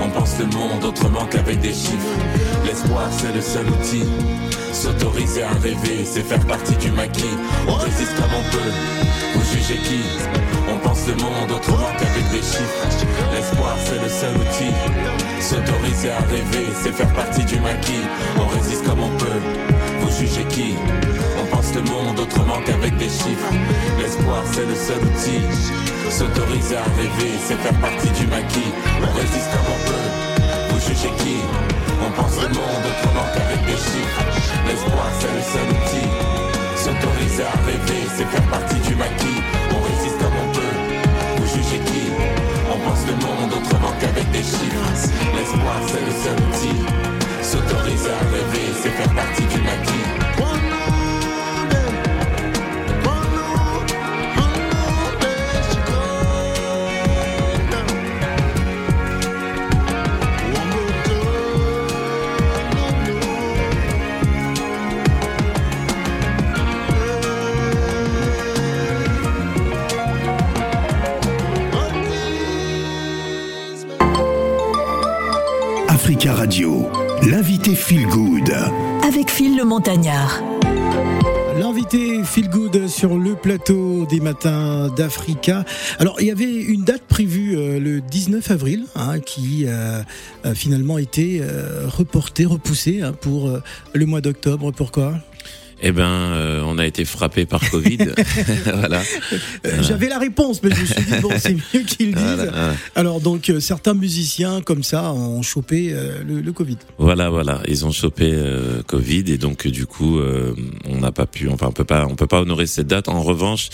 On 0.04 0.10
pense 0.10 0.38
le 0.40 0.46
monde 0.46 0.84
autrement 0.84 1.26
qu'avec 1.26 1.60
des 1.60 1.74
chiffres. 1.74 2.16
L'espoir, 2.66 3.08
c'est 3.12 3.34
le 3.34 3.42
seul 3.42 3.66
outil. 3.68 4.04
S'autoriser 4.74 5.44
à 5.44 5.54
rêver, 5.62 6.04
c'est 6.06 6.24
faire 6.24 6.46
partie 6.46 6.76
du 6.76 6.92
maquis. 6.92 7.38
On 7.68 7.76
résiste 7.76 8.16
comme 8.16 8.34
on 8.38 8.52
peut. 8.52 8.72
Vous 9.36 9.46
jugez 9.54 9.80
qui? 9.80 10.02
On 10.70 10.78
pense 10.80 11.08
le 11.08 11.14
monde 11.16 11.52
autrement 11.56 11.92
qu'avec 11.98 12.30
des 12.32 12.46
chiffres. 12.46 12.88
L'espoir, 13.34 13.78
c'est 13.86 14.02
le 14.02 14.10
seul 14.10 14.36
outil. 14.36 14.74
S'autoriser 15.40 16.12
à 16.12 16.20
rêver, 16.30 16.68
c'est 16.84 16.92
faire 16.92 17.14
partie 17.14 17.46
du 17.46 17.60
maquis. 17.60 18.04
On 18.38 18.48
résiste 18.48 18.84
comme 18.86 19.00
on 19.00 19.18
peut. 19.18 19.67
Vous 20.08 20.26
jugez 20.26 20.46
qui 20.46 20.76
le 21.76 21.92
monde 21.92 22.20
autrement 22.20 22.60
qu'avec 22.66 22.96
des 22.98 23.10
chiffres. 23.10 23.54
L'espoir, 24.00 24.42
c'est 24.52 24.66
le 24.66 24.74
seul 24.74 24.98
outil. 24.98 25.42
S'autoriser 26.10 26.78
à 26.78 26.88
rêver, 26.96 27.34
c'est 27.46 27.58
faire 27.58 27.80
partie 27.80 28.10
du 28.10 28.26
maquis. 28.28 28.72
On 29.04 29.12
résiste 29.14 29.50
comme 29.52 29.70
on 29.76 29.80
peut. 29.86 30.08
Vous 30.70 30.80
jugez 30.80 31.14
qui 31.22 31.38
On 32.02 32.12
pense 32.20 32.36
le 32.42 32.50
monde 32.50 32.86
autrement 32.88 33.28
qu'avec 33.34 33.62
des 33.66 33.78
chiffres. 33.78 34.24
L'espoir, 34.68 35.08
c'est 35.20 35.34
le 35.38 35.44
seul 35.54 35.68
outil. 35.76 36.08
S'autoriser 36.76 37.44
à 37.44 37.58
rêver, 37.68 38.02
c'est 38.16 38.26
faire 38.26 38.48
partie 38.50 38.80
du 38.88 38.96
maquis. 38.96 39.42
On 39.76 39.80
résiste 39.86 40.18
comme 40.18 40.38
on 40.42 40.50
peut. 40.56 40.76
Vous 41.38 41.48
jugez 41.48 41.80
qui 41.86 42.04
On 42.72 42.78
pense 42.90 43.04
le 43.06 43.16
monde 43.22 43.52
autrement 43.54 43.94
qu'avec 44.00 44.32
des 44.32 44.44
chiffres. 44.44 45.12
L'espoir, 45.36 45.78
c'est 45.86 46.06
le 46.06 46.14
seul 46.24 46.38
outil. 46.48 47.17
S'autoriser 47.48 48.10
à 48.10 48.20
rêver, 48.30 48.74
c'est 48.74 48.90
faire 48.90 49.16
partie 49.16 49.44
du 49.44 49.62
maquis. 49.62 49.98
Radio 76.26 76.97
l'invité 77.30 77.76
Feel 77.76 78.08
Good. 78.08 78.54
Avec 79.06 79.30
Phil 79.30 79.58
le 79.58 79.66
Montagnard. 79.66 80.42
L'invité 81.60 82.24
Feel 82.24 82.50
Good 82.50 82.88
sur 82.88 83.18
le 83.18 83.36
plateau 83.36 84.06
des 84.06 84.22
matins 84.22 84.88
d'Africa. 84.96 85.66
Alors, 86.00 86.22
il 86.22 86.28
y 86.28 86.32
avait 86.32 86.46
une 86.46 86.86
date 86.86 87.02
prévue 87.02 87.58
euh, 87.58 87.82
le 87.82 88.00
19 88.00 88.50
avril 88.52 88.86
hein, 88.96 89.20
qui 89.20 89.66
euh, 89.68 90.04
a 90.46 90.56
finalement 90.56 90.98
été 90.98 91.40
euh, 91.42 91.88
reportée, 91.88 92.46
repoussée 92.46 93.02
hein, 93.02 93.12
pour 93.12 93.50
euh, 93.50 93.62
le 93.94 94.06
mois 94.06 94.22
d'octobre. 94.22 94.72
Pourquoi? 94.72 95.16
Eh 95.82 95.92
ben, 95.92 96.04
euh, 96.04 96.64
on 96.66 96.78
a 96.80 96.88
été 96.88 97.06
frappé 97.06 97.46
par 97.46 97.62
Covid. 97.70 97.98
voilà. 98.66 99.02
Euh, 99.66 99.82
J'avais 99.82 100.10
la 100.10 100.18
réponse, 100.18 100.62
mais 100.64 100.72
je 100.74 100.82
me 100.82 100.86
suis 100.86 101.04
dit, 101.04 101.20
bon, 101.22 101.30
c'est 101.38 101.54
mieux 101.54 101.82
qu'ils 101.82 102.08
le 102.12 102.14
disent. 102.14 102.24
Voilà, 102.24 102.52
voilà. 102.52 102.76
Alors, 102.96 103.22
donc, 103.22 103.50
euh, 103.50 103.60
certains 103.60 103.94
musiciens 103.94 104.62
comme 104.62 104.84
ça 104.84 105.12
ont 105.14 105.42
chopé 105.44 105.96
le, 106.26 106.42
le 106.42 106.52
Covid. 106.52 106.78
Voilà, 106.98 107.30
voilà. 107.30 107.62
Ils 107.68 107.86
ont 107.86 107.92
chopé 107.92 108.36
Covid 108.88 109.24
et 109.28 109.38
donc 109.38 109.68
du 109.68 109.86
coup, 109.86 110.20
on 110.86 110.98
n'a 111.00 111.12
pas 111.12 111.26
pu, 111.26 111.48
enfin, 111.50 111.68
on 111.68 111.72
peut 111.72 111.84
pas, 111.84 112.08
on 112.08 112.16
peut 112.16 112.28
pas 112.28 112.42
honorer 112.42 112.66
cette 112.66 112.88
date. 112.88 113.08
En 113.08 113.22
revanche, 113.22 113.70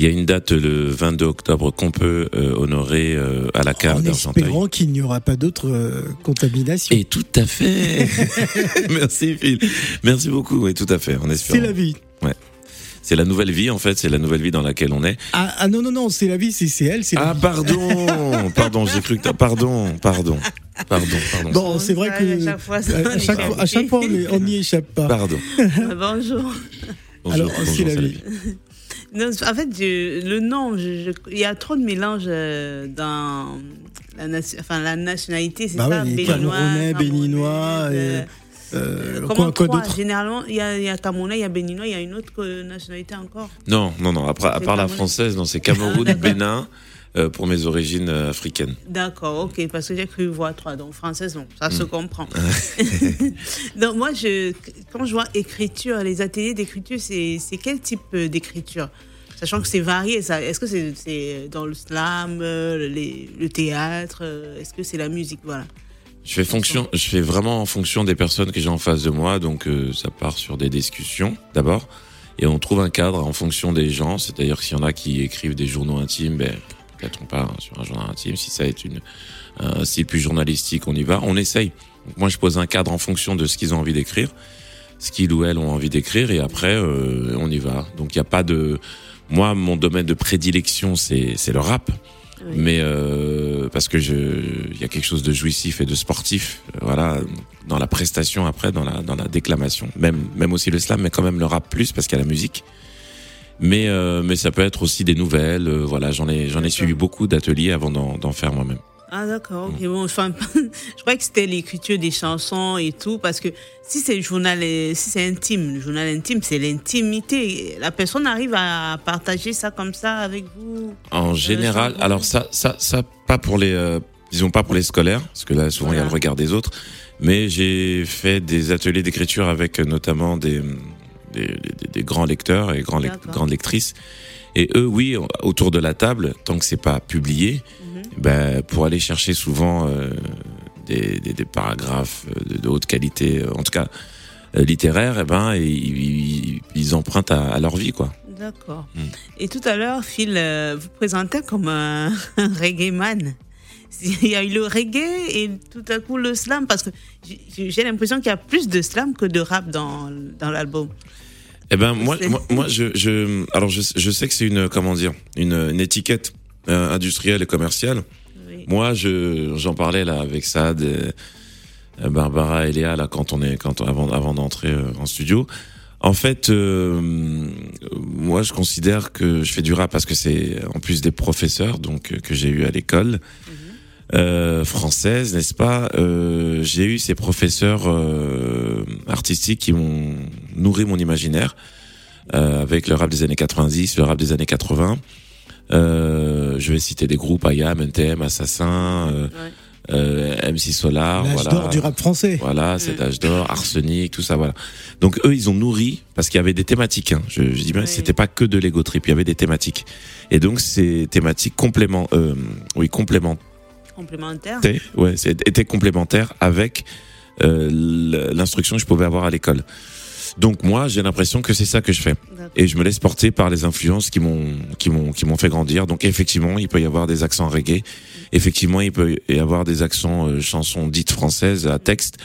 il 0.00 0.04
y 0.04 0.06
a 0.06 0.10
une 0.18 0.24
date 0.24 0.52
le 0.52 0.86
22 0.88 1.26
octobre 1.26 1.70
qu'on 1.72 1.90
peut 1.90 2.30
euh, 2.34 2.54
honorer 2.56 3.14
euh, 3.14 3.48
à 3.52 3.62
la 3.62 3.74
cave 3.74 3.98
en 3.98 4.00
d'Argenteuil. 4.00 4.44
espérant 4.44 4.66
qu'il 4.66 4.90
n'y 4.92 5.02
aura 5.02 5.20
pas 5.20 5.36
d'autres 5.36 5.68
euh, 5.68 6.04
contaminations. 6.22 6.96
Et 6.96 7.04
tout 7.04 7.26
à 7.36 7.44
fait. 7.44 8.08
Merci 8.90 9.34
Phil. 9.36 9.58
Merci 10.02 10.30
beaucoup. 10.30 10.56
Oui, 10.64 10.72
tout 10.72 10.86
à 10.88 10.98
fait. 10.98 11.16
En 11.16 11.24
C'est 11.26 11.32
espérant. 11.32 11.62
la 11.66 11.72
vie. 11.72 11.96
C'est 13.02 13.16
la 13.16 13.24
nouvelle 13.26 13.50
vie 13.50 13.68
en 13.70 13.78
fait. 13.78 13.98
C'est 13.98 14.08
la 14.08 14.16
nouvelle 14.16 14.40
vie 14.40 14.50
dans 14.50 14.62
laquelle 14.62 14.92
on 14.94 15.04
est. 15.04 15.18
Ah, 15.34 15.54
ah 15.58 15.68
non, 15.68 15.82
non, 15.82 15.90
non, 15.92 16.08
c'est 16.08 16.28
la 16.28 16.36
vie, 16.38 16.52
c'est 16.52 16.68
c'est 16.68 16.84
elle, 16.86 17.04
c'est 17.04 17.16
la 17.16 17.30
Ah 17.30 17.34
vie. 17.34 17.40
pardon, 17.40 18.50
pardon. 18.54 18.86
J'ai 18.86 19.00
cru 19.02 19.18
que 19.18 19.22
t'as- 19.22 19.32
pardon, 19.34 19.94
pardon, 20.00 20.38
pardon, 20.88 21.06
pardon. 21.32 21.50
Bon, 21.50 21.78
c'est 21.78 21.94
vrai 21.94 22.08
que 22.10 22.24
à 22.40 22.44
chaque 22.56 22.60
fois, 22.60 22.76
à, 22.76 22.80
on 22.80 23.10
est 23.16 23.18
chaque 23.18 23.40
fois, 23.42 23.60
à 23.60 23.66
chaque 23.66 23.88
fois, 23.88 24.00
on 24.00 24.14
est- 24.14 24.28
on 24.30 24.40
n'y 24.40 24.56
échappe 24.56 24.86
pas. 24.94 25.08
Pardon. 25.08 25.38
Bonjour. 25.98 26.54
Bonjour, 27.24 27.34
Alors, 27.34 27.52
c'est 27.66 27.84
la 27.84 27.94
vie. 28.00 28.18
Non, 29.12 29.26
en 29.28 29.54
fait, 29.54 29.68
je- 29.76 30.26
le 30.26 30.40
nom, 30.40 30.76
il 30.76 31.12
y 31.38 31.44
a 31.44 31.54
trop 31.54 31.74
de 31.76 31.82
mélange 31.82 32.24
euh, 32.26 32.86
dans 32.86 33.58
la, 34.16 34.28
nation- 34.28 34.58
enfin, 34.60 34.78
la 34.80 34.94
nationalité, 34.96 35.66
c'est 35.68 35.76
Bah 35.78 35.88
ça 35.88 36.04
Béninois, 36.04 36.26
Camerounais, 36.54 36.94
Béninois, 36.94 37.48
euh, 37.90 38.22
Euh, 38.72 39.22
comment 39.26 39.50
quoi, 39.50 39.66
quoi 39.66 39.82
Généralement, 39.96 40.44
il 40.46 40.54
y 40.54 40.60
a, 40.60 40.92
a 40.92 40.96
Camerounais, 40.96 41.38
il 41.38 41.40
y 41.40 41.44
a 41.44 41.48
Béninois, 41.48 41.86
il 41.88 41.90
y 41.90 41.94
a 41.94 42.00
une 42.00 42.14
autre 42.14 42.30
euh, 42.38 42.62
nationalité 42.62 43.16
encore? 43.16 43.50
Non, 43.66 43.92
non, 43.98 44.12
non. 44.12 44.28
Après, 44.28 44.46
à 44.46 44.60
part 44.60 44.76
la 44.76 44.86
française, 44.86 45.36
non, 45.36 45.44
c'est 45.44 45.58
Cameroun, 45.68 46.06
Ah. 46.08 46.14
Bénin, 46.14 46.58
euh, 46.60 46.64
pour 47.28 47.46
mes 47.46 47.66
origines 47.66 48.08
euh, 48.08 48.30
africaines. 48.30 48.76
D'accord, 48.88 49.44
ok, 49.46 49.66
parce 49.68 49.88
que 49.88 49.96
j'ai 49.96 50.06
cru 50.06 50.26
voir 50.28 50.54
trois, 50.54 50.76
donc 50.76 50.92
française, 50.92 51.34
non, 51.34 51.46
ça 51.60 51.70
se 51.70 51.82
comprend. 51.82 52.28
donc 53.76 53.96
moi, 53.96 54.12
je, 54.12 54.52
quand 54.92 55.04
je 55.04 55.12
vois 55.12 55.24
écriture, 55.34 55.98
les 56.02 56.20
ateliers 56.20 56.54
d'écriture, 56.54 56.98
c'est 57.00 57.38
quel 57.62 57.80
type 57.80 58.00
euh, 58.14 58.28
d'écriture? 58.28 58.88
Sachant 59.38 59.60
que 59.60 59.66
c'est 59.68 59.80
varié, 59.80 60.20
ça. 60.20 60.42
Est-ce 60.42 60.60
que 60.60 60.66
c'est 60.66 61.48
dans 61.50 61.64
le 61.64 61.72
slam, 61.74 62.40
euh, 62.42 62.88
les- 62.88 63.30
le 63.38 63.48
théâtre 63.48 64.18
euh, 64.20 64.60
Est-ce 64.60 64.74
que 64.74 64.82
c'est 64.82 64.98
la 64.98 65.08
musique 65.08 65.40
Voilà? 65.42 65.64
Je 66.22 66.34
fais 66.34 66.44
fonction, 66.44 66.86
je 66.92 67.08
fais 67.08 67.22
vraiment 67.22 67.62
en 67.62 67.66
fonction 67.66 68.04
des 68.04 68.14
personnes 68.14 68.52
que 68.52 68.60
j'ai 68.60 68.68
en 68.68 68.76
face 68.76 69.02
de 69.02 69.08
moi, 69.10 69.38
donc 69.38 69.66
euh, 69.66 69.92
ça 69.94 70.10
part 70.10 70.36
sur 70.36 70.58
des 70.58 70.68
discussions 70.68 71.38
d'abord, 71.54 71.88
et 72.38 72.44
on 72.46 72.58
trouve 72.58 72.80
un 72.80 72.90
cadre 72.90 73.24
en 73.24 73.32
fonction 73.32 73.72
des 73.72 73.88
gens. 73.88 74.18
C'est-à-dire 74.18 74.62
s'il 74.62 74.76
y 74.76 74.80
en 74.80 74.84
a 74.84 74.92
qui 74.92 75.22
écrivent 75.22 75.54
des 75.54 75.66
journaux 75.66 75.96
intimes, 75.96 76.36
ben 76.36 76.54
peut-être 77.00 77.20
on 77.22 77.26
part 77.26 77.54
sur 77.58 77.78
un 77.80 77.84
journal 77.84 78.06
intime. 78.10 78.36
Si 78.36 78.50
ça 78.50 78.64
est 78.64 78.84
une 78.84 79.00
un 79.58 79.84
style 79.84 80.06
plus 80.06 80.20
journalistique, 80.20 80.86
on 80.86 80.94
y 80.94 81.02
va. 81.02 81.20
On 81.22 81.36
essaye. 81.36 81.72
Donc 82.06 82.16
moi, 82.16 82.28
je 82.28 82.38
pose 82.38 82.58
un 82.58 82.66
cadre 82.66 82.92
en 82.92 82.98
fonction 82.98 83.34
de 83.34 83.46
ce 83.46 83.58
qu'ils 83.58 83.74
ont 83.74 83.78
envie 83.78 83.92
d'écrire, 83.92 84.30
ce 84.98 85.10
qu'ils 85.10 85.32
ou 85.32 85.44
elles 85.44 85.58
ont 85.58 85.70
envie 85.70 85.90
d'écrire, 85.90 86.30
et 86.30 86.40
après 86.40 86.74
euh, 86.74 87.36
on 87.38 87.50
y 87.50 87.58
va. 87.58 87.86
Donc 87.96 88.14
il 88.14 88.18
n'y 88.18 88.22
a 88.22 88.24
pas 88.24 88.42
de 88.42 88.78
moi, 89.28 89.54
mon 89.54 89.76
domaine 89.76 90.06
de 90.06 90.14
prédilection, 90.14 90.96
c'est 90.96 91.34
c'est 91.36 91.52
le 91.52 91.60
rap. 91.60 91.90
Oui. 92.42 92.52
Mais 92.56 92.78
euh, 92.80 93.68
parce 93.68 93.86
que 93.88 93.98
je, 93.98 94.14
il 94.72 94.80
y 94.80 94.84
a 94.84 94.88
quelque 94.88 95.04
chose 95.04 95.22
de 95.22 95.32
jouissif 95.32 95.82
et 95.82 95.84
de 95.84 95.94
sportif, 95.94 96.62
euh, 96.74 96.78
voilà, 96.80 97.18
dans 97.68 97.78
la 97.78 97.86
prestation 97.86 98.46
après, 98.46 98.72
dans 98.72 98.84
la 98.84 99.02
dans 99.02 99.14
la 99.14 99.28
déclamation, 99.28 99.88
même 99.94 100.26
même 100.36 100.52
aussi 100.54 100.70
le 100.70 100.78
slam, 100.78 101.02
mais 101.02 101.10
quand 101.10 101.22
même 101.22 101.38
le 101.38 101.44
rap 101.44 101.68
plus 101.68 101.92
parce 101.92 102.06
qu'il 102.06 102.16
y 102.18 102.20
a 102.20 102.24
la 102.24 102.30
musique. 102.30 102.64
Mais 103.60 103.88
euh, 103.88 104.22
mais 104.22 104.36
ça 104.36 104.50
peut 104.50 104.62
être 104.62 104.82
aussi 104.82 105.04
des 105.04 105.14
nouvelles, 105.14 105.68
euh, 105.68 105.84
voilà, 105.84 106.12
j'en 106.12 106.28
ai 106.28 106.48
j'en 106.48 106.62
ai 106.62 106.70
suivi 106.70 106.94
beaucoup 106.94 107.26
d'ateliers 107.26 107.72
avant 107.72 107.90
d'en 107.90 108.32
faire 108.32 108.52
moi-même. 108.52 108.78
Ah 109.12 109.26
d'accord, 109.26 109.70
Mm. 109.70 109.86
Bon, 109.88 110.04
enfin, 110.04 110.32
je 110.54 111.00
croyais 111.00 111.18
que 111.18 111.24
c'était 111.24 111.46
l'écriture 111.46 111.98
des 111.98 112.12
chansons 112.12 112.78
et 112.78 112.92
tout, 112.92 113.18
parce 113.18 113.40
que 113.40 113.48
si 113.82 113.98
c'est 113.98 114.22
journal, 114.22 114.60
euh, 114.62 114.92
si 114.94 115.10
c'est 115.10 115.26
intime, 115.26 115.74
le 115.74 115.80
journal 115.80 116.08
intime, 116.08 116.40
c'est 116.42 116.58
l'intimité. 116.58 117.76
La 117.80 117.90
personne 117.90 118.26
arrive 118.26 118.54
à 118.54 118.98
partager 119.04 119.52
ça 119.52 119.72
comme 119.72 119.94
ça 119.94 120.18
avec 120.18 120.44
vous. 120.56 120.94
En 121.10 121.34
général, 121.34 121.94
alors 122.00 122.24
ça 122.24 122.46
ça 122.52 122.76
ça 122.78 123.02
pas 123.26 123.38
pour 123.38 123.58
les 123.58 123.72
euh, 123.72 123.98
disons 124.30 124.50
pas 124.50 124.62
pour 124.62 124.74
les 124.74 124.82
scolaires 124.82 125.20
parce 125.20 125.44
que 125.44 125.54
là 125.54 125.70
souvent 125.70 125.92
il 125.92 125.96
y 125.96 126.00
a 126.00 126.04
le 126.04 126.08
regard 126.08 126.36
des 126.36 126.52
autres, 126.52 126.70
mais 127.18 127.48
j'ai 127.48 128.04
fait 128.04 128.40
des 128.40 128.70
ateliers 128.70 129.02
d'écriture 129.02 129.48
avec 129.48 129.80
notamment 129.80 130.36
des 130.36 130.62
des, 131.32 131.46
des- 131.46 131.88
des 131.92 132.02
grands 132.04 132.24
lecteurs 132.26 132.74
et 132.74 132.82
grands 132.82 133.00
grandes 133.28 133.50
lectrices. 133.50 133.94
Et 134.56 134.68
eux, 134.76 134.86
oui, 134.86 135.16
autour 135.42 135.70
de 135.70 135.78
la 135.78 135.94
table, 135.94 136.34
tant 136.44 136.58
que 136.58 136.64
c'est 136.64 136.76
pas 136.82 137.00
publié, 137.00 137.62
Mhm. 137.84 138.02
ben, 138.18 138.62
pour 138.62 138.84
aller 138.84 138.98
chercher 139.00 139.32
souvent 139.34 139.86
euh, 139.88 140.10
des, 140.86 141.20
des, 141.20 141.32
des 141.32 141.44
paragraphes 141.44 142.26
euh, 142.28 142.54
de, 142.54 142.58
de 142.58 142.68
haute 142.68 142.86
qualité, 142.86 143.42
euh, 143.42 143.50
en 143.54 143.62
tout 143.62 143.70
cas 143.70 143.86
euh, 144.56 144.64
littéraires, 144.64 145.18
et 145.20 145.24
ben, 145.24 145.54
ils, 145.54 145.98
ils, 146.54 146.60
ils 146.74 146.94
empruntent 146.96 147.30
à, 147.30 147.48
à 147.52 147.60
leur 147.60 147.76
vie, 147.76 147.92
quoi. 147.92 148.12
D'accord. 148.38 148.86
Mm. 148.96 149.00
Et 149.38 149.48
tout 149.48 149.60
à 149.64 149.76
l'heure, 149.76 150.04
Phil, 150.04 150.34
euh, 150.36 150.76
vous 150.80 150.88
présentez 150.96 151.42
comme 151.42 151.68
un, 151.68 152.08
un 152.36 152.48
reggae 152.54 152.90
man. 152.92 153.34
Il 154.02 154.28
y 154.28 154.34
a 154.34 154.42
eu 154.42 154.48
le 154.50 154.64
reggae 154.64 155.28
et 155.28 155.50
tout 155.70 155.84
à 155.88 155.98
coup 156.00 156.16
le 156.16 156.34
slam, 156.34 156.66
parce 156.66 156.82
que 156.84 156.90
j'ai 157.54 157.70
j'ai 157.70 157.84
l'impression 157.84 158.16
qu'il 158.18 158.26
y 158.26 158.30
a 158.30 158.36
plus 158.36 158.66
de 158.68 158.80
slam 158.82 159.14
que 159.14 159.26
de 159.26 159.40
rap 159.40 159.68
dans, 159.70 160.10
dans 160.38 160.50
l'album. 160.50 160.88
Eh 161.70 161.76
ben 161.76 161.94
moi, 161.94 162.16
moi, 162.28 162.42
moi, 162.50 162.68
je, 162.68 162.90
je, 162.96 163.44
alors 163.54 163.68
je, 163.68 163.80
je 163.96 164.10
sais 164.10 164.26
que 164.26 164.34
c'est 164.34 164.46
une, 164.46 164.68
comment 164.68 164.94
dire, 164.94 165.12
une, 165.36 165.52
une 165.52 165.80
étiquette 165.80 166.32
euh, 166.68 166.90
industrielle 166.94 167.42
et 167.42 167.46
commerciale. 167.46 168.02
Oui. 168.48 168.64
Moi, 168.66 168.92
je, 168.94 169.54
j'en 169.56 169.74
parlais 169.74 170.04
là 170.04 170.20
avec 170.20 170.44
Sad, 170.44 170.80
et, 170.82 172.08
Barbara 172.08 172.66
et 172.66 172.72
Léa 172.72 172.96
là 172.96 173.06
quand 173.08 173.32
on 173.32 173.42
est, 173.42 173.56
quand 173.56 173.80
on- 173.80 173.86
avant, 173.86 174.10
avant 174.10 174.34
d'entrer 174.34 174.70
euh, 174.72 174.92
en 174.98 175.06
studio. 175.06 175.46
En 176.02 176.14
fait, 176.14 176.48
euh, 176.48 176.98
moi, 177.94 178.42
je 178.42 178.52
considère 178.54 179.12
que 179.12 179.42
je 179.44 179.52
fais 179.52 179.60
du 179.62 179.74
rap 179.74 179.90
parce 179.92 180.06
que 180.06 180.14
c'est 180.14 180.56
en 180.74 180.80
plus 180.80 181.02
des 181.02 181.10
professeurs 181.10 181.78
donc 181.78 182.12
euh, 182.12 182.16
que 182.20 182.34
j'ai 182.34 182.48
eu 182.48 182.64
à 182.64 182.70
l'école 182.70 183.20
euh, 184.14 184.64
française, 184.64 185.34
n'est-ce 185.34 185.54
pas? 185.54 185.88
Euh, 185.94 186.62
J'ai 186.62 186.84
eu 186.84 186.98
ces 186.98 187.14
professeurs 187.14 187.82
euh, 187.88 188.84
artistiques 189.08 189.60
qui 189.60 189.72
m'ont 189.72 190.14
nourri 190.56 190.84
mon 190.84 190.96
imaginaire 190.98 191.54
euh, 192.34 192.62
avec 192.62 192.88
le 192.88 192.94
rap 192.96 193.10
des 193.10 193.22
années 193.22 193.36
90, 193.36 193.96
le 193.98 194.02
rap 194.04 194.18
des 194.18 194.32
années 194.32 194.46
80. 194.46 194.98
Euh, 195.72 196.56
je 196.58 196.72
vais 196.72 196.78
citer 196.80 197.06
des 197.06 197.16
groupes 197.16 197.46
IAM, 197.48 197.80
NTM, 197.80 198.22
Assassin, 198.22 199.08
euh, 199.12 199.28
Ouais. 199.28 199.52
euh, 199.92 200.52
MC 200.52 200.72
Solar, 200.72 201.22
L'âge 201.24 201.32
voilà. 201.34 201.50
d'or 201.50 201.68
du 201.68 201.78
rap 201.78 201.96
français. 201.98 202.36
Voilà, 202.40 202.78
cet 202.80 203.00
âge 203.00 203.18
d'or, 203.20 203.48
arsenic, 203.50 204.10
tout 204.12 204.22
ça, 204.22 204.36
voilà. 204.36 204.52
Donc 205.00 205.20
eux, 205.24 205.32
ils 205.34 205.48
ont 205.48 205.54
nourri 205.54 206.02
parce 206.16 206.28
qu'il 206.28 206.38
y 206.38 206.40
avait 206.40 206.52
des 206.54 206.64
thématiques. 206.64 207.12
Hein. 207.12 207.22
Je, 207.28 207.42
je 207.44 207.62
dis 207.62 207.72
bien, 207.72 207.82
Oui. 207.82 207.86
c'était 207.88 208.12
pas 208.12 208.26
que 208.26 208.44
de 208.44 208.58
l'ego 208.58 208.82
trip, 208.82 209.06
il 209.06 209.10
y 209.10 209.12
avait 209.12 209.24
des 209.24 209.36
thématiques. 209.36 209.86
Et 210.32 210.40
donc 210.40 210.58
ces 210.60 211.06
thématiques 211.08 211.54
complément, 211.56 212.08
euh, 212.12 212.34
oui, 212.74 212.88
complémentaires, 212.88 213.44
Complémentaire. 214.00 214.60
ouais, 214.96 215.14
étaient 215.26 215.64
complémentaires 215.64 216.32
avec 216.40 216.84
euh, 217.42 217.68
l'instruction 218.32 218.76
que 218.76 218.82
je 218.82 218.86
pouvais 218.86 219.04
avoir 219.04 219.24
à 219.24 219.30
l'école. 219.30 219.62
Donc 220.38 220.62
moi, 220.62 220.88
j'ai 220.88 221.02
l'impression 221.02 221.42
que 221.42 221.52
c'est 221.52 221.66
ça 221.66 221.80
que 221.80 221.92
je 221.92 222.00
fais, 222.00 222.14
et 222.56 222.66
je 222.68 222.76
me 222.78 222.84
laisse 222.84 222.98
porter 222.98 223.30
par 223.30 223.50
les 223.50 223.64
influences 223.64 224.10
qui 224.10 224.20
m'ont, 224.20 224.54
qui 224.78 224.88
m'ont, 224.88 225.12
qui 225.12 225.26
m'ont 225.26 225.36
fait 225.36 225.48
grandir. 225.48 225.86
Donc 225.86 226.04
effectivement, 226.04 226.58
il 226.58 226.68
peut 226.68 226.80
y 226.80 226.84
avoir 226.86 227.06
des 227.06 227.22
accents 227.24 227.48
reggae. 227.48 227.82
Effectivement, 228.32 228.80
il 228.80 228.92
peut 228.92 229.16
y 229.28 229.38
avoir 229.38 229.64
des 229.64 229.82
accents 229.82 230.28
euh, 230.28 230.40
chansons 230.40 230.86
dites 230.88 231.12
françaises 231.12 231.66
à 231.66 231.78
texte. 231.78 232.16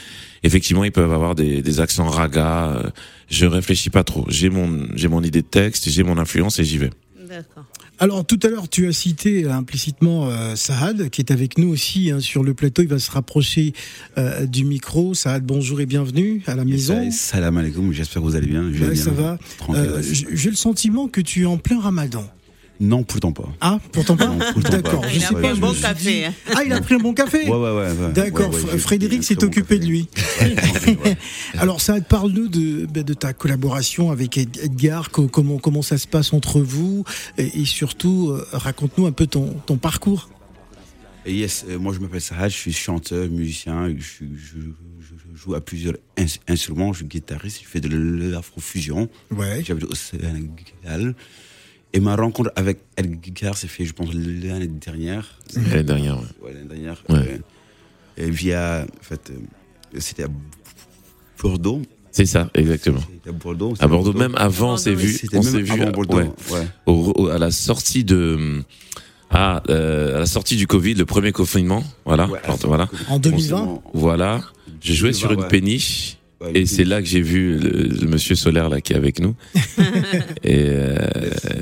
Effectivement, 0.44 0.84
ils 0.84 0.92
peuvent 0.92 1.12
avoir 1.12 1.34
des, 1.36 1.62
des 1.62 1.80
accents 1.80 2.08
raga. 2.08 2.76
euh, 2.76 2.90
je 3.28 3.48
réfléchis 3.48 3.90
pas 3.90 4.04
trop. 4.04 4.24
J'ai 4.30 4.50
mon, 4.50 4.88
j'ai 4.96 5.08
mon 5.08 5.24
idée 5.24 5.42
de 5.42 5.48
texte, 5.48 5.90
j'ai 5.90 6.04
mon 6.04 6.18
influence 6.20 6.60
et 6.60 6.64
j'y 6.64 6.78
vais. 6.78 6.92
D'accord. 7.28 7.66
Alors 7.98 8.26
tout 8.26 8.40
à 8.44 8.48
l'heure, 8.50 8.68
tu 8.68 8.88
as 8.88 8.92
cité 8.92 9.46
euh, 9.46 9.54
implicitement 9.54 10.28
euh, 10.30 10.56
Saad, 10.56 11.10
qui 11.10 11.22
est 11.22 11.32
avec 11.32 11.58
nous 11.58 11.70
aussi 11.70 12.12
hein, 12.12 12.20
sur 12.20 12.44
le 12.44 12.54
plateau. 12.54 12.82
Il 12.82 12.90
va 12.90 13.00
se 13.00 13.10
rapprocher 13.10 13.74
euh, 14.18 14.46
du 14.46 14.66
micro. 14.66 15.14
Saad, 15.14 15.46
bonjour 15.46 15.80
et 15.80 15.86
bienvenue 15.86 16.42
à 16.46 16.56
la 16.56 16.66
maison. 16.66 17.10
Salam 17.12 17.56
alaikum, 17.58 17.94
j'espère 17.94 18.22
que 18.22 18.28
vous 18.28 18.36
allez 18.36 18.48
bien. 18.48 18.64
Je 18.74 18.78
vais 18.80 18.88
Ouais, 18.88 18.94
bien. 18.94 19.04
ça 19.04 19.12
va. 19.12 19.38
Euh, 19.70 20.02
J'ai 20.04 20.50
le 20.50 20.56
sentiment 20.58 21.08
que 21.08 21.22
tu 21.22 21.44
es 21.44 21.46
en 21.46 21.58
plein 21.58 21.80
ramadan. 21.80 22.26
Non, 22.80 23.04
pourtant 23.04 23.32
pas. 23.32 23.48
Ah, 23.62 23.80
pourtant 23.94 24.18
pas. 24.18 24.36
D'accord. 24.70 25.04
je 25.08 25.16
Il 25.16 25.24
a 25.24 25.28
sais 25.30 25.34
pris 25.34 25.44
pas, 25.44 25.52
un 25.52 25.56
bon 25.56 25.74
café, 25.74 26.26
hein. 26.26 26.34
Ah, 26.56 26.64
il 26.66 26.74
a 26.74 26.82
pris 26.82 26.96
un 26.96 27.00
bon 27.00 27.14
café 27.14 27.46
Ouais, 27.50 27.52
ouais, 27.56 27.72
ouais. 27.72 27.92
ouais. 27.92 28.12
D'accord, 28.14 28.54
Frédéric 28.54 29.24
s'est 29.24 29.42
occupé 29.46 29.80
de 29.80 29.86
lui. 29.86 30.10
Alors, 31.58 31.82
ça 31.82 32.00
parle-nous 32.02 32.48
de, 32.48 32.86
de 32.86 33.14
ta 33.14 33.34
collaboration 33.34 34.12
avec 34.12 34.38
Ed- 34.38 34.58
Edgar, 34.62 35.10
co- 35.12 35.28
comment, 35.28 35.58
comment 35.58 35.82
ça 35.82 35.98
se 35.98 36.08
passe 36.08 36.34
entre 36.34 36.60
vous, 36.62 37.04
et, 37.38 37.62
et 37.62 37.66
surtout, 37.66 38.30
euh, 38.32 38.46
raconte-nous 38.52 39.06
un 39.06 39.12
peu 39.12 39.28
ton, 39.28 39.54
ton 39.66 39.78
parcours. 39.78 40.30
Yes, 41.26 41.66
euh, 41.70 41.80
moi 41.80 41.94
je 41.94 42.00
m'appelle 42.00 42.22
Sahaj, 42.22 42.52
je 42.54 42.58
suis 42.58 42.74
chanteur, 42.74 43.28
musicien, 43.30 43.88
je, 43.90 43.96
je- 43.96 44.26
je- 44.36 44.60
je 45.34 45.40
joue 45.42 45.56
à 45.56 45.62
plusieurs 45.62 45.96
ins- 46.18 46.40
instruments, 46.48 46.94
je 46.94 47.00
suis 47.00 47.08
guitariste, 47.08 47.62
je 47.64 47.68
fais 47.68 47.80
de 47.80 47.88
l'afrofusion, 48.30 49.10
Ouais. 49.32 49.64
j'habite 49.66 49.86
au 49.86 49.96
Sénégal. 49.96 51.16
Et 51.96 52.00
ma 52.02 52.16
rencontre 52.18 52.52
avec 52.58 52.80
Edgar 52.98 53.56
s'est 53.58 53.68
fait, 53.70 53.86
je 53.86 53.94
pense, 53.94 54.10
l'année 54.14 54.68
dernière. 54.68 55.40
L'année 55.56 55.84
dernière, 55.84 56.18
ouais. 56.18 56.24
Ouais, 56.44 56.54
l'année 56.54 56.68
dernière. 56.68 57.02
Ouais. 57.08 57.16
euh, 57.18 57.38
et 58.28 58.30
via, 58.30 58.86
en 59.00 59.04
fait, 59.04 59.32
euh, 59.32 59.98
c'était 60.00 60.24
à 60.24 60.28
Bordeaux. 61.42 61.82
C'est 62.12 62.26
ça, 62.26 62.50
exactement. 62.54 63.00
C'était 63.00 63.30
à 63.30 63.34
Bordeaux. 63.34 63.74
À 63.80 63.88
Bordeaux, 63.88 64.12
même 64.14 64.36
avant, 64.36 64.74
on 64.74 64.78
s'est 64.78 64.92
Bordeaux, 64.92 65.08
vu, 65.08 65.20
on 65.34 65.42
s'est 65.42 65.62
vu, 65.62 65.72
avant 65.82 65.92
Bordeaux. 65.92 66.18
ouais, 66.18 66.30
ouais. 66.52 66.68
au- 66.86 67.14
au- 67.16 67.28
à 67.30 67.38
la 67.38 67.52
sortie 67.52 68.04
de, 68.04 68.62
euh, 69.34 70.16
à 70.16 70.20
la 70.20 70.26
sortie 70.26 70.58
du 70.58 70.68
Covid, 70.68 70.96
le 70.96 71.06
premier 71.06 71.32
confinement, 71.32 71.84
voilà, 72.06 72.28
Ouais, 72.28 72.40
Pardon, 72.46 72.68
voilà, 72.68 72.90
En 73.10 73.20
2020 73.20 73.80
voilà. 73.94 74.42
J'ai 74.82 74.94
joué 74.96 75.14
sur 75.14 75.32
une 75.32 75.42
Ouais. 75.42 75.48
péniche. 75.48 76.18
Ouais, 76.42 76.52
Et 76.54 76.66
c'est 76.66 76.84
là 76.84 77.02
que 77.02 77.08
j'ai 77.08 77.22
vu 77.22 77.58
le, 77.58 77.70
le 78.02 78.08
monsieur 78.08 78.36
solaire 78.36 78.68
là 78.70 78.82
qui 78.82 78.94
est 78.94 78.98
avec 78.98 79.20
nous. 79.20 79.36
et, 80.44 80.64
euh, 80.68 80.98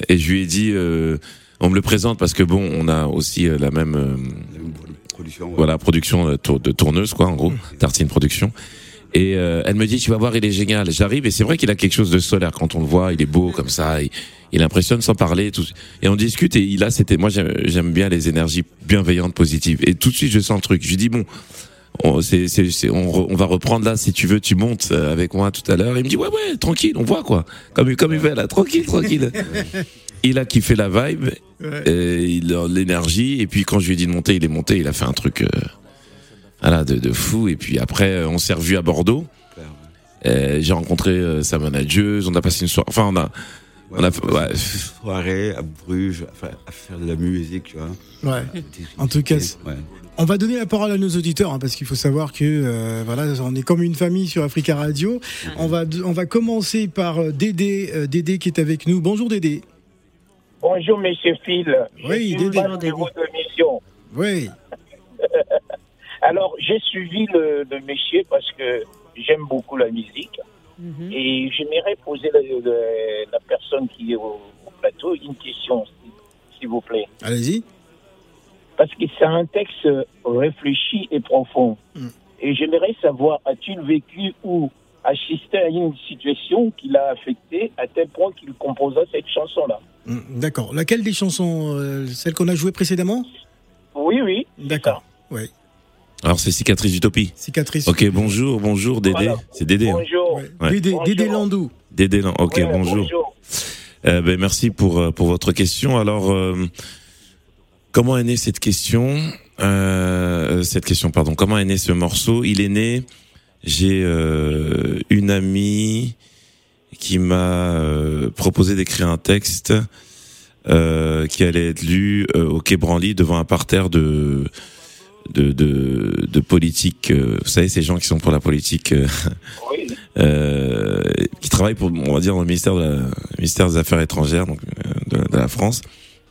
et 0.10 0.18
je 0.18 0.32
lui 0.32 0.42
ai 0.42 0.46
dit, 0.46 0.72
euh, 0.72 1.18
on 1.60 1.70
me 1.70 1.76
le 1.76 1.82
présente 1.82 2.18
parce 2.20 2.34
que 2.34 2.44
bon, 2.44 2.70
on 2.74 2.88
a 2.88 3.06
aussi 3.06 3.48
euh, 3.48 3.58
la 3.60 3.72
même 3.72 3.96
euh, 3.96 4.16
La 4.54 4.60
même 4.60 4.74
production. 5.14 5.48
ouais. 5.50 5.54
voilà 5.56 5.78
production 5.78 6.28
de, 6.30 6.36
tour- 6.38 6.60
de 6.60 6.72
tourneuse 6.72 7.14
quoi, 7.14 7.28
en 7.28 7.36
gros, 7.36 7.54
tartine 7.80 8.08
production. 8.08 8.52
Et 9.16 9.36
euh, 9.36 9.62
elle 9.68 9.76
me 9.76 9.86
dit, 9.86 9.98
tu 9.98 10.10
vas 10.10 10.18
voir, 10.18 10.36
il 10.36 10.44
est 10.44 10.52
génial. 10.52 10.90
J'arrive 10.90 11.28
et 11.28 11.32
c'est 11.32 11.44
vrai 11.44 11.56
qu'il 11.56 11.70
a 11.70 11.76
quelque 11.76 11.94
chose 11.94 12.10
de 12.10 12.18
solaire 12.18 12.52
quand 12.52 12.74
on 12.74 12.80
le 12.80 12.88
voit. 12.88 13.14
Il 13.14 13.22
est 13.22 13.28
beau 13.28 13.52
comme 13.52 13.70
ça. 13.70 14.02
Il, 14.02 14.10
il 14.52 14.64
impressionne 14.64 15.02
sans 15.04 15.14
parler. 15.14 15.52
Tout. 15.52 15.64
Et 16.02 16.08
on 16.08 16.16
discute 16.16 16.56
et 16.56 16.64
il 16.64 16.84
a, 16.84 16.90
c'était, 16.90 17.18
moi 17.18 17.30
j'aime 17.30 17.54
j'aime 17.66 17.92
bien 17.92 18.10
les 18.10 18.28
énergies 18.28 18.64
bienveillantes, 18.88 19.36
positives. 19.36 19.82
Et 19.86 19.94
tout 19.94 20.10
de 20.10 20.16
suite 20.16 20.32
je 20.32 20.40
sens 20.40 20.58
le 20.58 20.62
truc. 20.64 20.82
Je 20.84 20.90
lui 20.90 20.98
dis 20.98 21.10
bon, 21.10 21.26
on, 22.04 22.18
re- 22.20 23.36
va 23.36 23.46
reprendre 23.46 23.86
là 23.86 23.96
si 23.98 24.14
tu 24.14 24.28
veux. 24.28 24.40
Tu 24.40 24.56
montes 24.56 24.90
euh, 24.92 25.12
avec 25.12 25.34
moi 25.34 25.52
tout 25.52 25.70
à 25.72 25.76
l'heure. 25.76 25.98
Il 25.98 26.04
me 26.04 26.10
dit 26.10 26.18
ouais 26.18 26.28
ouais, 26.28 26.58
tranquille, 26.60 26.94
on 26.96 27.04
voit 27.04 27.24
quoi. 27.24 27.46
Comme 27.74 27.96
comme 27.96 28.14
il 28.14 28.20
fait 28.20 28.36
là, 28.36 28.48
tranquille, 28.48 28.86
tranquille. 28.86 29.32
il 30.24 30.40
a 30.40 30.46
kiffé 30.46 30.76
la 30.76 30.90
vibe, 30.90 31.30
et 31.86 32.26
il 32.26 32.54
a 32.54 32.68
l'énergie. 32.68 33.40
Et 33.42 33.48
puis 33.48 33.64
quand 33.64 33.80
je 33.80 33.88
lui 33.88 33.94
ai 33.94 33.98
dit 33.98 34.08
de 34.08 34.12
monter, 34.12 34.36
il 34.36 34.44
est 34.44 34.48
monté. 34.50 34.78
Il 34.78 34.88
a 34.88 34.94
fait 34.94 35.06
un 35.06 35.14
truc. 35.14 35.42
euh, 35.42 35.48
voilà, 36.62 36.84
de, 36.86 36.96
de 36.96 37.12
fou. 37.12 37.48
Et 37.50 37.56
puis 37.58 37.78
après, 37.80 38.10
euh, 38.12 38.28
on 38.30 38.38
s'est 38.38 38.54
revu 38.54 38.78
à 38.78 38.82
Bordeaux. 38.82 39.26
Euh, 40.26 40.60
J'ai 40.62 40.72
rencontré 40.74 41.12
euh, 41.12 41.44
sa 41.44 41.60
manageuse. 41.60 42.28
On 42.30 42.36
a 42.36 42.42
passé 42.42 42.62
une 42.62 42.70
soirée. 42.70 42.86
Enfin, 42.90 43.10
on 43.12 43.16
a. 43.18 43.30
On 43.92 44.02
a 44.04 44.10
fait- 44.10 44.26
ouais. 44.26 44.56
soirée 44.56 45.52
à 45.52 45.62
Bruges, 45.62 46.24
à 46.24 46.34
faire, 46.34 46.58
à 46.66 46.72
faire 46.72 46.98
de 46.98 47.06
la 47.06 47.16
musique, 47.16 47.66
tu 47.66 47.78
vois. 47.78 47.90
Ouais. 48.24 48.42
En 48.98 49.08
tout 49.08 49.22
cas, 49.22 49.36
ouais. 49.36 49.74
On 50.18 50.26
va 50.26 50.38
donner 50.38 50.58
la 50.58 50.68
parole 50.68 50.92
à 50.92 50.98
nos 50.98 51.10
auditeurs 51.10 51.52
hein, 51.54 51.60
parce 51.60 51.76
qu'il 51.76 51.88
faut 51.88 51.96
savoir 51.96 52.34
que 52.34 52.44
euh, 52.44 53.04
voilà, 53.06 53.24
on 53.42 53.56
est 53.56 53.64
comme 53.64 53.82
une 53.82 53.96
famille 53.96 54.28
sur 54.28 54.44
Africa 54.44 54.76
Radio. 54.76 55.20
On 55.58 55.68
va 55.68 55.84
on 56.06 56.12
va 56.12 56.26
commencer 56.28 56.88
par 56.88 57.20
euh, 57.20 57.32
Dédé, 57.32 57.90
euh, 57.96 58.06
Dédé 58.06 58.38
qui 58.38 58.50
est 58.50 58.60
avec 58.60 58.86
nous. 58.86 59.02
Bonjour 59.02 59.28
Dédé. 59.28 59.62
Bonjour, 60.62 61.00
monsieur 61.00 61.34
Phil. 61.44 61.76
Oui, 62.06 62.34
je 62.34 62.38
suis 62.38 62.50
Dédé. 62.50 62.60
émission. 62.60 63.82
Oui. 64.16 64.50
Alors, 66.22 66.56
j'ai 66.60 66.80
suivi 66.80 67.26
le, 67.34 67.66
le 67.70 67.80
monsieur 67.82 68.22
parce 68.30 68.50
que 68.54 68.84
j'aime 69.16 69.46
beaucoup 69.50 69.78
la 69.78 69.90
musique 69.90 70.40
Mhm. 70.80 71.12
et 71.12 71.52
j'aimerais 71.52 71.96
poser 72.04 72.32
la, 72.34 72.40
la- 72.42 73.32
la 73.32 73.40
personne 73.48 73.88
qui 73.90 74.12
est 74.12 74.16
au, 74.16 74.40
au 74.66 74.72
plateau 74.82 75.14
une 75.14 75.36
question, 75.36 75.86
s'il 76.58 76.68
vous 76.68 76.82
plaît. 76.82 77.06
Allez-y. 77.22 77.64
Parce 78.78 78.90
que 78.92 79.06
c'est 79.18 79.26
un 79.26 79.46
texte 79.46 79.88
réfléchi 80.26 81.08
et 81.12 81.20
profond. 81.20 81.78
Mm. 81.96 82.08
Et 82.42 82.56
j'aimerais 82.56 82.96
savoir, 83.02 83.40
as-tu 83.46 83.74
vécu 83.82 84.34
ou 84.44 84.70
assisté 85.04 85.58
à 85.58 85.68
une 85.68 85.94
situation 86.08 86.72
qui 86.78 86.90
l'a 86.90 87.10
affecté 87.12 87.72
à 87.78 87.88
tel 87.88 88.08
point 88.10 88.32
qu'il 88.34 88.54
composa 88.54 89.02
cette 89.12 89.28
chanson-là? 89.28 89.80
Mm, 90.06 90.40
D'accord. 90.40 90.74
Laquelle 90.74 91.04
des 91.04 91.14
chansons 91.14 91.76
euh, 91.78 92.08
Celle 92.08 92.34
qu'on 92.34 92.48
a 92.48 92.56
jouée 92.56 92.72
précédemment? 92.72 93.24
Oui, 93.96 94.22
oui. 94.22 94.48
D'accord. 94.58 95.04
Oui. 95.30 95.50
Alors 96.24 96.40
c'est 96.40 96.52
cicatrice 96.52 96.94
d'utopie. 96.94 97.32
Cicatrice. 97.36 97.88
Ok, 97.88 98.10
bonjour, 98.10 98.60
bonjour 98.62 99.02
Dédé. 99.02 99.14
Voilà. 99.26 99.36
C'est 99.52 99.66
Dédé. 99.66 99.90
hein. 99.90 99.98
Bonjour. 100.00 100.42
Ouais. 100.62 100.70
Dédé, 100.72 100.92
Bonjour. 100.92 101.04
Dédé 101.06 101.28
Landou. 101.28 101.72
Dédé, 101.92 102.22
non. 102.22 102.34
Ok, 102.40 102.56
Ouais, 102.58 102.66
bonjour. 102.72 103.08
Euh, 104.06 104.22
ben, 104.22 104.40
merci 104.40 104.70
pour, 104.70 105.00
euh, 105.00 105.12
pour 105.12 105.28
votre 105.28 105.52
question. 105.52 105.98
Alors, 106.00 106.32
euh, 106.32 106.70
comment 107.94 108.18
est 108.18 108.24
née 108.26 108.36
cette 108.36 108.60
question 108.60 109.18
euh, 109.62 110.62
Cette 110.64 110.84
question, 110.84 111.10
pardon. 111.12 111.34
Comment 111.36 111.58
est 111.58 111.64
né 111.66 111.78
ce 111.78 111.94
morceau? 111.94 112.44
Il 112.44 112.60
est 112.60 112.68
né. 112.70 113.04
J'ai 113.64 114.02
euh, 114.04 115.00
une 115.10 115.32
amie 115.32 116.16
qui 117.00 117.18
m'a 117.20 117.76
euh, 117.76 118.30
proposé 118.30 118.76
d'écrire 118.76 119.08
un 119.08 119.18
texte 119.18 119.74
euh, 120.68 121.28
qui 121.28 121.44
allait 121.44 121.70
être 121.70 121.82
lu 121.84 122.26
euh, 122.36 122.46
au 122.46 122.60
Quai 122.60 122.76
Branly 122.78 123.16
devant 123.16 123.38
un 123.38 123.46
parterre 123.46 123.90
de 123.90 124.44
de, 125.34 125.54
de, 125.54 126.28
de 126.30 126.40
politique. 126.42 127.10
euh, 127.12 127.38
vous 127.42 127.50
savez, 127.50 127.70
ces 127.70 127.82
gens 127.82 127.98
qui 127.98 128.06
sont 128.08 128.18
pour 128.18 128.32
la 128.34 128.42
politique. 128.42 128.92
euh, 128.92 129.08
euh, 130.18 131.02
qui 131.40 131.50
travaille 131.50 131.76
pour, 131.76 131.92
on 131.94 132.14
va 132.14 132.20
dire, 132.20 132.34
dans 132.34 132.42
le 132.42 132.46
ministère, 132.46 132.76
de 132.76 132.82
la- 132.82 133.10
ministère 133.38 133.70
des 133.70 133.78
Affaires 133.78 134.02
étrangères, 134.02 134.46
donc 134.46 134.60
euh, 134.86 135.18
de, 135.18 135.32
de 135.32 135.38
la 135.38 135.48
France. 135.48 135.82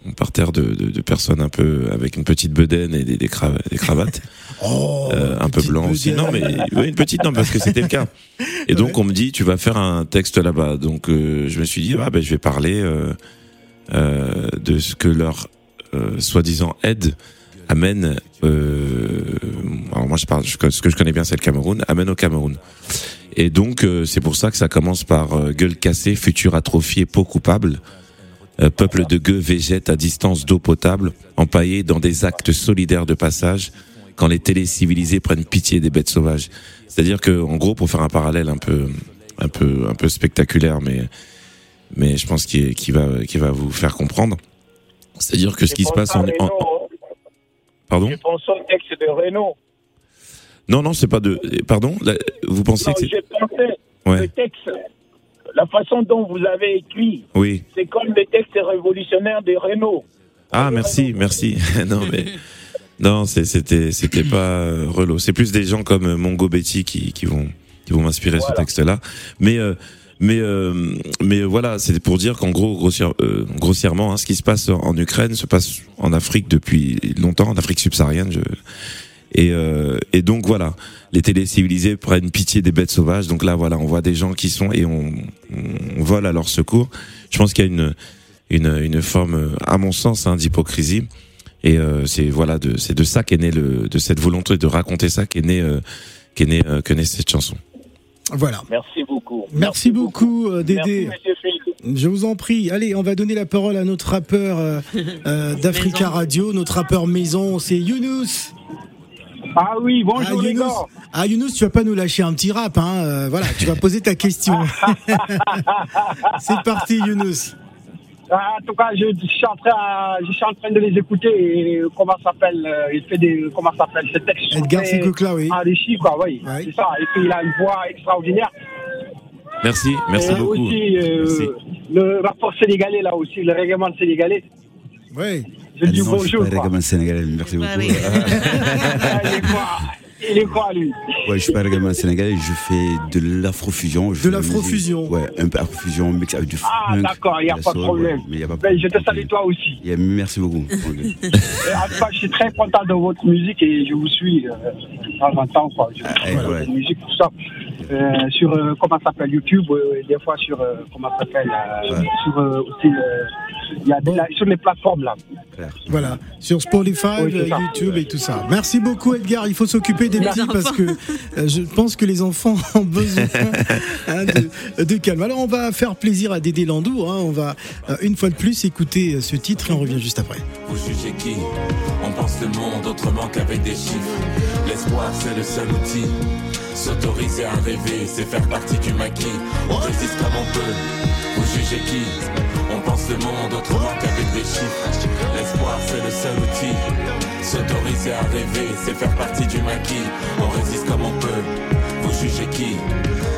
On 0.05 0.11
parterre 0.12 0.51
de, 0.53 0.62
de, 0.62 0.91
de 0.91 1.01
personnes 1.01 1.41
un 1.41 1.49
peu 1.49 1.88
avec 1.93 2.17
une 2.17 2.25
petite 2.25 2.53
bedaine 2.53 2.93
et 2.95 3.05
des, 3.05 3.17
des, 3.17 3.29
crava- 3.29 3.59
des 3.71 3.77
cravates, 3.79 4.21
Oh, 4.65 5.09
euh, 5.12 5.37
un 5.41 5.49
peu 5.49 5.62
blanc 5.62 5.88
aussi. 5.91 6.12
Non, 6.12 6.31
mais 6.33 6.41
une 6.87 6.95
petite, 6.95 7.23
non, 7.25 7.33
parce 7.33 7.51
que 7.51 7.59
c'était 7.59 7.81
le 7.83 7.88
cas. 7.88 8.07
Et 8.69 8.75
donc 8.75 8.97
on 8.99 9.05
me 9.05 9.12
dit, 9.12 9.33
tu 9.33 9.43
vas 9.45 9.57
faire 9.57 9.77
un 9.77 10.05
texte 10.05 10.38
là-bas. 10.38 10.77
Donc 10.77 11.09
euh, 11.09 11.49
je 11.49 11.59
me 11.61 11.65
suis 11.65 11.83
dit, 11.83 11.97
ah 12.01 12.11
ben 12.11 12.21
je 12.23 12.31
vais 12.31 12.38
parler 12.38 12.81
euh, 12.83 13.12
de 14.61 14.79
ce 14.79 14.95
que 14.95 15.09
leur 15.09 15.49
soi-disant 16.19 16.77
aide 16.83 17.15
amène. 17.69 18.17
Alors 18.43 20.09
moi 20.09 20.17
je 20.17 20.27
parle, 20.27 20.45
je- 20.45 20.57
ce 20.71 20.83
que 20.83 20.91
je 20.91 20.97
connais 20.97 21.12
bien 21.12 21.25
c'est 21.25 21.37
le 21.37 21.45
Cameroun, 21.45 21.85
amène 21.88 22.09
au 22.11 22.15
Cameroun. 22.15 22.57
Et 23.37 23.51
donc 23.51 23.87
c'est 24.05 24.21
pour 24.21 24.37
ça 24.37 24.51
que 24.51 24.57
ça 24.57 24.69
commence 24.69 25.05
par 25.05 25.53
gueule 25.53 25.77
cassée, 25.77 26.15
futur 26.17 26.55
atrophié, 26.55 27.07
peau 27.07 27.25
coupable. 27.25 27.81
Peuple 28.77 29.07
de 29.07 29.17
gueux 29.19 29.38
végète 29.38 29.88
à 29.88 29.97
distance 29.97 30.45
d'eau 30.45 30.59
potable, 30.59 31.12
empaillé 31.37 31.83
dans 31.83 31.99
des 32.01 32.25
actes 32.25 32.53
solidaires 32.53 33.07
de 33.07 33.15
passage, 33.15 33.73
quand 34.15 34.29
les 34.29 34.38
télécivilisés 34.38 35.21
prennent 35.21 35.45
pitié 35.45 35.81
des 35.81 35.91
bêtes 35.91 36.11
sauvages. 36.11 36.49
C'est-à-dire 36.87 37.21
que, 37.21 37.41
en 37.41 37.57
gros, 37.57 37.75
pour 37.75 37.91
faire 37.91 38.03
un 38.03 38.09
parallèle 38.09 38.49
un 38.51 38.59
peu, 38.59 38.88
un 39.38 39.49
peu, 39.49 39.87
un 39.88 39.95
peu 39.95 40.09
spectaculaire, 40.09 40.81
mais, 40.83 41.09
mais 41.97 42.17
je 42.19 42.27
pense 42.27 42.45
qu'il 42.47 42.75
qui 42.75 42.93
va, 42.93 43.25
qui 43.25 43.38
va 43.38 43.51
vous 43.51 43.71
faire 43.73 43.95
comprendre. 43.95 44.37
C'est-à-dire 45.19 45.57
que 45.57 45.67
ce 45.67 45.75
qui 45.75 45.85
se 45.85 45.93
passe 45.93 46.15
en, 46.15 46.25
en- 46.25 46.47
en- 46.47 46.88
pardon? 47.88 48.11
Je 48.11 48.17
pense 48.17 48.47
au 48.49 48.55
texte 48.69 48.91
de 49.01 49.07
Renault. 49.11 49.57
Non, 50.69 50.83
non, 50.83 50.93
c'est 50.93 51.09
pas 51.09 51.21
de, 51.21 51.41
pardon? 51.67 51.97
vous 52.47 52.62
pensez 52.62 52.91
Non, 52.91 52.95
que 52.95 53.01
c'est, 53.01 54.09
Ouais. 54.11 54.21
le 54.21 54.29
texte, 54.29 54.71
la 55.55 55.67
façon 55.67 56.03
dont 56.03 56.27
vous 56.27 56.45
avez 56.47 56.77
écrit, 56.77 57.25
oui. 57.35 57.62
c'est 57.75 57.87
comme 57.87 58.09
le 58.09 58.25
texte 58.27 58.55
révolutionnaire 58.55 59.43
de 59.43 59.55
Renault. 59.57 60.05
Ah, 60.51 60.71
merci, 60.71 61.15
merci. 61.17 61.57
non, 61.87 62.01
mais 62.11 62.25
non, 63.01 63.25
c'était, 63.25 63.91
c'était 63.93 64.25
pas 64.25 64.37
euh, 64.61 64.87
Relo. 64.88 65.19
C'est 65.19 65.33
plus 65.33 65.51
des 65.53 65.65
gens 65.65 65.83
comme 65.83 66.07
euh, 66.07 66.17
Mongo 66.17 66.49
Betty 66.49 66.85
qui, 66.85 67.12
qui 67.12 67.27
vont, 67.27 67.49
qui 67.87 67.93
vont 67.93 68.03
m'inspirer 68.03 68.38
ce 68.41 68.53
texte-là. 68.53 69.01
Mais, 69.41 69.59
euh, 69.59 69.75
mais, 70.21 70.38
euh, 70.38 70.95
mais 71.23 71.43
voilà, 71.43 71.79
c'est 71.79 71.99
pour 72.01 72.19
dire 72.19 72.37
qu'en 72.37 72.51
gros, 72.51 72.77
grossière- 72.77 73.15
euh, 73.23 73.47
grossièrement, 73.59 74.12
hein, 74.12 74.17
ce 74.19 74.27
qui 74.27 74.35
se 74.37 74.43
passe 74.43 74.69
en 74.69 74.97
Ukraine 74.97 75.35
se 75.35 75.47
passe 75.47 75.81
en 75.99 76.12
Afrique 76.12 76.49
depuis 76.49 76.99
longtemps, 77.21 77.49
en 77.49 77.57
Afrique 77.57 77.81
subsaharienne. 77.81 78.31
Je... 78.31 78.41
Et, 79.35 79.51
euh, 79.51 79.99
et 80.12 80.23
donc 80.23 80.47
voilà, 80.47 80.75
les 81.12 81.23
télécivilisés 81.23 81.97
prennent 81.97 82.31
pitié 82.31 82.61
des 82.62 82.73
bêtes 82.73 82.90
sauvages. 82.90 83.29
Donc 83.29 83.42
là, 83.45 83.55
voilà, 83.55 83.79
on 83.79 83.87
voit 83.87 84.03
des 84.03 84.14
gens 84.14 84.33
qui 84.35 84.51
sont 84.51 84.73
et 84.73 84.85
on, 84.85 85.12
on 85.97 86.03
vole 86.03 86.27
à 86.27 86.33
leur 86.33 86.49
secours. 86.49 86.90
Je 87.31 87.38
pense 87.38 87.53
qu'il 87.55 87.64
y 87.64 87.68
a 87.68 87.71
une, 87.71 87.95
une, 88.51 88.79
une 88.83 89.01
forme, 89.03 89.57
à 89.66 89.79
mon 89.79 89.92
sens, 89.92 90.27
hein, 90.27 90.37
d'hypocrisie. 90.37 91.05
Et 91.64 91.79
euh, 91.79 92.07
c'est 92.07 92.29
voilà, 92.29 92.59
de, 92.59 92.77
c'est 92.77 92.95
de 92.95 93.05
ça 93.05 93.23
qu'est 93.23 93.38
né 93.38 93.51
le, 93.51 93.88
de 93.88 93.99
cette 93.99 94.21
volonté 94.21 94.59
de 94.59 94.66
raconter 94.66 95.09
ça 95.09 95.27
qu'est 95.27 95.47
né, 95.47 95.61
euh, 95.61 95.81
qu'est 96.35 96.47
né, 96.47 96.61
euh, 96.66 96.83
qu'est 96.83 96.97
née 96.97 97.05
cette 97.05 97.31
chanson. 97.31 97.57
Voilà. 98.33 98.62
Merci 98.71 99.05
beaucoup. 99.07 99.47
Merci, 99.53 99.92
beaucoup, 99.92 100.49
euh, 100.49 100.62
Dédé. 100.62 101.09
Merci. 101.09 101.95
Je 101.95 102.09
vous 102.09 102.25
en 102.25 102.37
prie. 102.37 102.71
Allez, 102.71 102.95
on 102.95 103.03
va 103.03 103.14
donner 103.14 103.35
la 103.35 103.47
parole 103.47 103.77
à 103.77 103.85
notre 103.85 104.11
rappeur 104.11 104.59
euh, 104.59 105.55
d'Africa 105.57 106.05
Maison. 106.05 106.11
Radio, 106.11 106.53
notre 106.53 106.75
rappeur 106.75 107.07
maison, 107.07 107.59
c'est 107.59 107.79
Younous. 107.79 108.55
Ah 109.55 109.75
oui, 109.81 110.03
bonjour 110.05 110.38
ah, 110.41 110.43
les 110.43 110.53
Younous. 110.53 110.65
gars. 110.69 111.03
Ah, 111.12 111.27
Younous, 111.27 111.51
tu 111.55 111.65
vas 111.65 111.71
pas 111.71 111.85
nous 111.85 111.95
lâcher 111.95 112.23
un 112.23 112.33
petit 112.33 112.53
rap, 112.53 112.77
hein. 112.79 113.05
euh, 113.05 113.29
voilà, 113.29 113.47
tu 113.59 113.67
vas 113.67 113.75
poser 113.77 114.01
ta 114.01 114.15
question. 114.15 114.55
c'est 116.38 116.62
parti, 116.65 116.99
Younous. 116.99 117.55
Ah, 118.31 118.57
en 118.59 118.65
tout 118.67 118.75
cas, 118.75 118.88
je, 118.95 119.05
je 119.21 119.27
suis 119.27 119.45
en 119.47 119.57
train, 119.57 120.17
je 120.27 120.33
suis 120.33 120.45
en 120.45 120.55
train 120.55 120.71
de 120.71 120.81
les 120.81 120.97
écouter 120.99 121.29
et 121.29 121.83
comment 121.95 122.17
s'appelle, 122.25 122.65
euh, 122.67 122.95
il 122.95 123.05
fait 123.05 123.19
des, 123.19 123.45
comment 123.55 123.73
s'appelle, 123.77 124.09
ces 124.12 124.21
textes 124.21 124.53
sont 124.53 124.59
Edgar 124.61 124.83
très 124.83 124.91
Sikokla, 124.93 125.35
oui. 125.35 125.51
enrichis, 125.53 125.99
quoi, 125.99 126.17
oui. 126.25 126.41
Ouais. 126.47 126.62
C'est 126.65 126.75
ça. 126.75 126.88
Et 126.99 127.05
puis 127.12 127.25
il 127.27 127.33
a 127.33 127.43
une 127.43 127.53
voix 127.61 127.83
extraordinaire. 127.91 128.51
Merci, 129.65 129.91
merci 130.11 130.33
et 130.33 130.35
beaucoup. 130.37 130.53
aussi, 130.53 130.97
euh, 130.97 131.19
Merci. 131.27 131.49
le 131.93 132.21
rapport 132.23 132.55
sénégalais, 132.59 133.03
là 133.03 133.15
aussi, 133.15 133.43
le 133.43 133.53
règlement 133.53 133.88
sénégalais. 133.99 134.45
Ouais. 135.15 135.45
Je 135.80 135.87
dis 135.87 136.00
Ah 136.04 136.04
non, 136.11 136.18
je 136.22 136.28
suis 136.28 136.37
bonjour. 136.38 136.70
pas 136.70 136.80
sénégalais, 136.80 137.24
merci 137.26 137.56
beaucoup. 137.56 137.68
Ah, 137.74 137.82
il 139.24 139.35
est 139.35 139.40
quoi? 139.40 139.68
Il 140.30 140.38
est 140.38 140.44
quoi, 140.44 140.72
lui? 140.72 140.92
Ouais, 141.28 141.37
je 141.38 141.42
suis 141.42 141.52
pas 141.52 141.62
règlement 141.62 141.92
sénégalais, 141.92 142.37
je 142.37 142.52
fais 142.52 143.18
de 143.18 143.42
l'afrofusion. 143.42 144.12
De 144.12 144.28
l'afrofusion. 144.30 145.08
Ouais, 145.11 145.28
un 145.38 145.48
peu 145.48 145.58
afrofusion 145.58 146.12
mix 146.12 146.32
avec 146.35 146.48
du 146.48 146.56
Ah, 146.62 146.92
funk, 146.94 147.02
d'accord, 147.02 147.40
il 147.40 147.44
n'y 147.46 147.50
a 147.50 147.56
pas 147.56 147.72
de 147.72 147.78
problème. 147.80 148.20
mais 148.28 148.37
y 148.38 148.44
a 148.44 148.48
pas 148.48 148.56
Ben, 148.56 148.78
je 148.78 148.87
te 148.87 149.02
salue 149.02 149.26
toi 149.26 149.44
aussi. 149.44 149.80
Y 149.82 149.92
a- 149.92 149.96
merci 149.96 150.38
beaucoup. 150.38 150.64
Et 150.70 151.26
en 151.26 151.88
tout 151.88 151.98
cas, 151.98 152.08
je 152.12 152.18
suis 152.18 152.30
très 152.30 152.52
content 152.52 152.85
de 152.88 152.94
votre 152.94 153.26
musique 153.26 153.61
et 153.62 153.85
je 153.87 153.94
vous 153.94 154.06
suis 154.08 154.46
euh, 154.46 154.52
de 154.52 155.18
temps 155.18 155.40
en 155.40 155.46
temps. 155.48 155.68
Quoi. 155.70 155.90
Je 155.96 156.02
Ah, 156.04 156.14
suis 156.24 156.37
ouais. 156.37 156.42
votre 156.42 156.70
musique, 156.70 156.98
tout 157.00 157.16
ça. 157.16 157.28
Euh, 157.92 158.31
sur, 158.31 158.50
euh, 158.52 158.74
comment 158.81 158.98
ça 158.98 159.11
s'appelle, 159.11 159.31
YouTube, 159.31 159.64
euh, 159.70 160.00
des 160.09 160.16
fois 160.24 160.37
sur, 160.38 160.61
euh, 160.61 160.76
comment 160.92 161.11
ça 161.11 161.18
s'appelle, 161.20 161.50
euh, 161.50 161.94
Ouais. 161.98 162.07
sur 162.24 162.38
euh, 162.38 162.61
aussi, 162.62 162.87
euh, 162.87 163.24
il 163.83 163.88
y 163.88 163.92
a 163.92 164.00
des- 164.00 164.14
là, 164.14 164.26
sur 164.37 164.46
les 164.46 164.57
plateformes 164.57 165.02
là. 165.05 165.14
Voilà, 165.88 166.16
sur 166.40 166.61
Spotify, 166.62 167.22
Oui. 167.24 167.33
YouTube 167.50 167.96
et 167.98 168.05
tout 168.07 168.16
ça. 168.18 168.46
Merci 168.48 168.81
beaucoup 168.81 169.14
Edgar, 169.14 169.46
il 169.46 169.55
faut 169.55 169.66
s'occuper 169.66 170.09
des 170.09 170.20
petits 170.20 170.40
enfants. 170.42 170.52
parce 170.52 170.72
que 170.72 170.87
je 171.37 171.62
pense 171.62 171.96
que 171.96 172.05
les 172.07 172.22
enfants 172.22 172.55
ont 172.74 172.81
besoin 172.85 173.24
hein, 174.09 174.24
de, 174.78 174.85
de 174.85 174.96
calme. 174.96 175.22
Alors 175.22 175.38
on 175.40 175.46
va 175.46 175.70
faire 175.72 175.94
plaisir 175.96 176.33
à 176.33 176.40
Dédé 176.40 176.64
Landou, 176.64 177.05
hein. 177.07 177.18
on 177.20 177.31
va 177.31 177.55
une 178.00 178.16
fois 178.16 178.31
de 178.31 178.35
plus 178.35 178.64
écouter 178.64 179.20
ce 179.20 179.37
titre 179.37 179.70
et 179.70 179.74
on 179.74 179.78
revient 179.81 180.00
juste 180.00 180.18
après. 180.18 180.38
Vous 180.68 180.76
jugez 180.76 181.12
qui? 181.18 181.35
On 182.05 182.11
pense 182.12 182.40
le 182.40 182.48
monde 182.48 182.87
autrement 182.87 183.28
qu'avec 183.33 183.62
des 183.62 183.70
chiffres. 183.70 184.18
L'espoir, 184.72 185.12
c'est 185.12 185.37
le 185.37 185.42
seul 185.42 185.68
outil. 185.68 186.06
S'autoriser 186.74 187.44
à 187.44 187.52
rêver, 187.62 188.06
c'est 188.06 188.24
faire 188.24 188.48
partie 188.48 188.78
du 188.78 188.94
maquis. 188.94 189.37
On 189.68 189.76
résiste 189.76 190.16
comme 190.16 190.32
on 190.32 190.50
peut. 190.54 190.74
Vous 191.37 191.44
jugez 191.52 191.76
qui 191.85 192.00
On 192.74 192.80
pense 192.80 193.06
le 193.11 193.18
monde 193.18 193.52
autrement 193.52 193.92
qu'avec 194.00 194.32
des 194.32 194.40
chiffres. 194.40 194.88
L'espoir, 195.37 195.76
c'est 195.87 196.02
le 196.02 196.11
seul 196.11 196.38
outil. 196.38 196.74
S'autoriser 197.42 198.14
à 198.14 198.22
rêver, 198.32 198.68
c'est 198.82 198.94
faire 198.94 199.14
partie 199.16 199.46
du 199.46 199.61
maquis. 199.61 200.08
On 200.40 200.48
résiste 200.48 200.87
comme 200.87 201.04
on 201.04 201.20
peut. 201.20 201.42
Vous 202.04 202.12
jugez 202.18 202.46
qui 202.46 202.78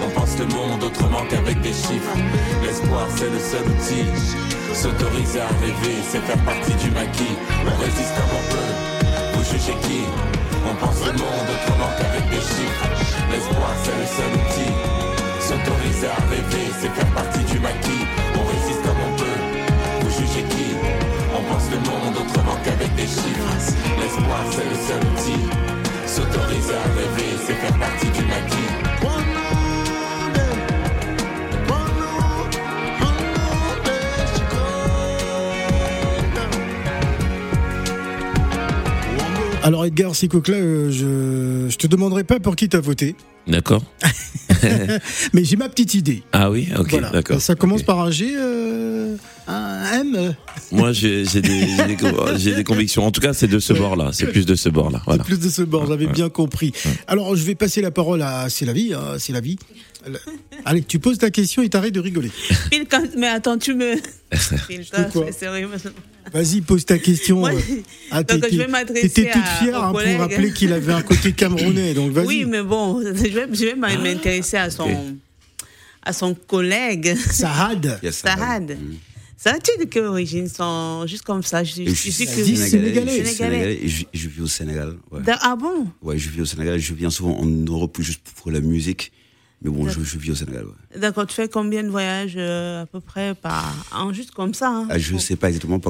On 0.07 0.11
pense 0.11 0.39
le 0.39 0.47
monde 0.47 0.85
autrement 0.85 1.27
qu'avec 1.29 1.61
des 1.63 1.75
chiffres. 1.75 2.15
L'espoir, 2.63 3.09
c'est 3.17 3.31
le 3.31 3.41
seul 3.41 3.67
outil. 3.75 4.07
S'autoriser 4.73 5.41
à 5.41 5.49
rêver, 5.49 5.97
c'est 6.09 6.21
faire 6.21 6.45
partie 6.45 6.75
du 6.75 6.93
maquis. 6.93 7.35
On 7.67 7.83
résiste 7.83 8.15
comme 8.15 8.39
on 8.39 8.45
peut. 8.55 9.35
Vous 9.35 9.45
jugez 9.51 9.75
qui 9.83 10.05
On 10.67 10.75
pense 10.77 11.01
le 11.07 11.13
monde 11.13 11.49
autrement 11.53 11.91
qu'avec 11.99 12.29
des 12.31 12.37
chiffres. 12.37 12.89
L'espoir, 13.31 13.71
c'est 13.83 13.97
le 13.99 14.07
seul 14.07 14.33
outil. 14.35 14.74
Alors 39.65 39.87
Edgar 39.87 40.15
Sikokla, 40.15 40.57
euh, 40.57 40.91
je, 40.91 41.73
je 41.73 41.77
te 41.79 41.87
demanderai 41.87 42.23
pas 42.23 42.39
pour 42.39 42.55
qui 42.55 42.69
t'as 42.69 42.81
voté, 42.81 43.17
D'accord. 43.47 43.83
mais 45.33 45.45
j'ai 45.45 45.57
ma 45.57 45.69
petite 45.71 45.95
idée. 45.95 46.23
Ah 46.33 46.51
oui, 46.51 46.69
ok, 46.79 46.91
Voilà. 46.91 47.09
d'accord. 47.11 47.41
Ça 47.41 47.55
commence 47.55 47.83
par 47.83 48.01
un 48.01 48.11
G, 48.11 48.35
euh, 48.39 49.17
un 49.47 50.01
M. 50.01 50.35
Moi, 50.73 50.93
j'ai 50.93 51.25
des, 51.25 52.65
convictions. 52.65 53.07
En 53.07 53.11
tout 53.11 53.21
cas, 53.21 53.33
c'est 53.35 53.49
de 53.49 53.59
ce 53.59 53.73
bord-là. 53.75 54.11
C'est 54.13 54.27
plus 54.27 54.47
de 54.47 54.55
ce 54.55 54.69
bord-là. 54.69 55.03
Voilà. 55.07 55.25
Plus 55.25 55.39
de 55.41 55.49
ce 55.49 55.63
bord, 55.63 55.87
j'avais 55.87 56.07
Ouais. 56.07 56.13
bien 56.13 56.29
compris. 56.31 56.73
Alors, 57.07 57.35
je 57.37 57.45
vais 57.45 57.55
passer 57.55 57.81
la 57.83 57.91
parole 57.91 58.23
à 58.23 58.49
C'est 58.51 58.65
la 58.67 58.73
vie, 58.73 58.93
hein, 58.95 59.17
c'est 59.19 59.33
la 59.33 59.41
vie. 59.41 59.59
Le- 60.07 60.19
Allez, 60.65 60.83
tu 60.83 60.99
poses 60.99 61.19
ta 61.19 61.31
question 61.31 61.63
et 61.63 61.69
t'arrêtes 61.69 61.95
de 61.95 62.01
rigoler. 62.01 62.29
Phil, 62.73 62.87
quand- 62.91 63.17
Mais 63.17 63.29
attends, 63.29 63.59
tu 63.59 63.75
me. 63.75 63.97
Vas-y, 66.33 66.61
pose 66.63 66.85
ta 66.85 66.99
question. 66.99 67.41
Moi. 67.41 67.53
Ah, 68.11 68.23
donc, 68.23 68.41
t'étais- 68.41 68.57
je 68.57 68.61
vais 68.63 68.67
m'adresser 68.69 69.09
T'étais 69.11 69.31
toute 69.33 69.47
fière 69.63 69.83
hein, 69.83 69.93
pour 69.93 70.19
rappeler 70.19 70.53
qu'il 70.53 70.73
avait 70.73 70.93
un 70.93 71.03
côté 71.03 71.33
camerounais, 71.33 71.95
donc 71.95 72.13
vas-y. 72.13 72.27
Oui, 72.27 72.45
mais 72.47 72.63
bon, 72.63 73.01
je 73.03 73.09
vais, 73.11 73.47
je 73.53 73.65
vais 73.67 73.75
m'intéresser 73.75 74.57
à 74.57 74.71
son, 74.71 75.17
à 76.03 76.13
son 76.13 76.35
collègue, 76.35 77.17
Sahad. 77.17 77.99
Yes. 78.03 78.17
Sahad. 78.17 78.71
Mm. 78.71 78.95
Ça, 79.37 79.59
tu 79.63 79.73
es 79.73 79.85
de 79.85 79.91
quelle 79.91 80.05
origine 80.05 80.49
sans, 80.49 81.07
Juste 81.07 81.25
comme 81.25 81.43
ça, 81.43 81.63
je, 81.63 81.83
je, 81.85 81.91
je 81.91 81.93
suis 81.93 82.27
que. 82.27 82.33
Sénégalais. 82.33 82.47
Je 82.47 82.55
suis 82.55 82.69
Sénégalais. 82.69 83.25
sénégalais 83.35 83.79
et 83.83 83.89
je, 83.89 84.05
je 84.15 84.29
vis 84.29 84.41
au 84.41 84.47
Sénégal. 84.47 84.97
Ouais. 85.11 85.21
Ah 85.43 85.55
bon? 85.55 85.87
Ouais, 86.01 86.17
je 86.19 86.31
vis 86.31 86.41
au 86.41 86.45
Sénégal. 86.47 86.79
Je 86.79 86.95
viens 86.95 87.11
souvent 87.11 87.39
en 87.39 87.45
Europe 87.47 87.99
juste 88.01 88.23
pour 88.37 88.51
la 88.51 88.61
musique. 88.61 89.13
Mais 89.65 89.71
bon, 89.71 89.89
je, 89.89 90.03
je 90.03 90.19
vis 90.19 90.31
au 90.31 90.35
Sénégal. 90.35 90.67
Ouais. 90.67 91.01
D'accord, 91.01 91.27
tu 91.27 91.35
fais 91.35 91.49
combien 91.49 91.83
de 91.83 91.89
voyages 91.89 92.35
euh, 92.37 92.83
à 92.83 92.87
peu 92.87 93.01
près 93.01 93.35
par 93.35 93.75
an, 93.93 94.13
juste 94.13 94.33
comme 94.33 94.53
ça 94.53 94.69
hein 94.69 94.87
Ah, 94.91 94.99
je 94.99 95.15
ne 95.15 95.19
sais 95.19 95.37
pas 95.37 95.49
exactement. 95.49 95.81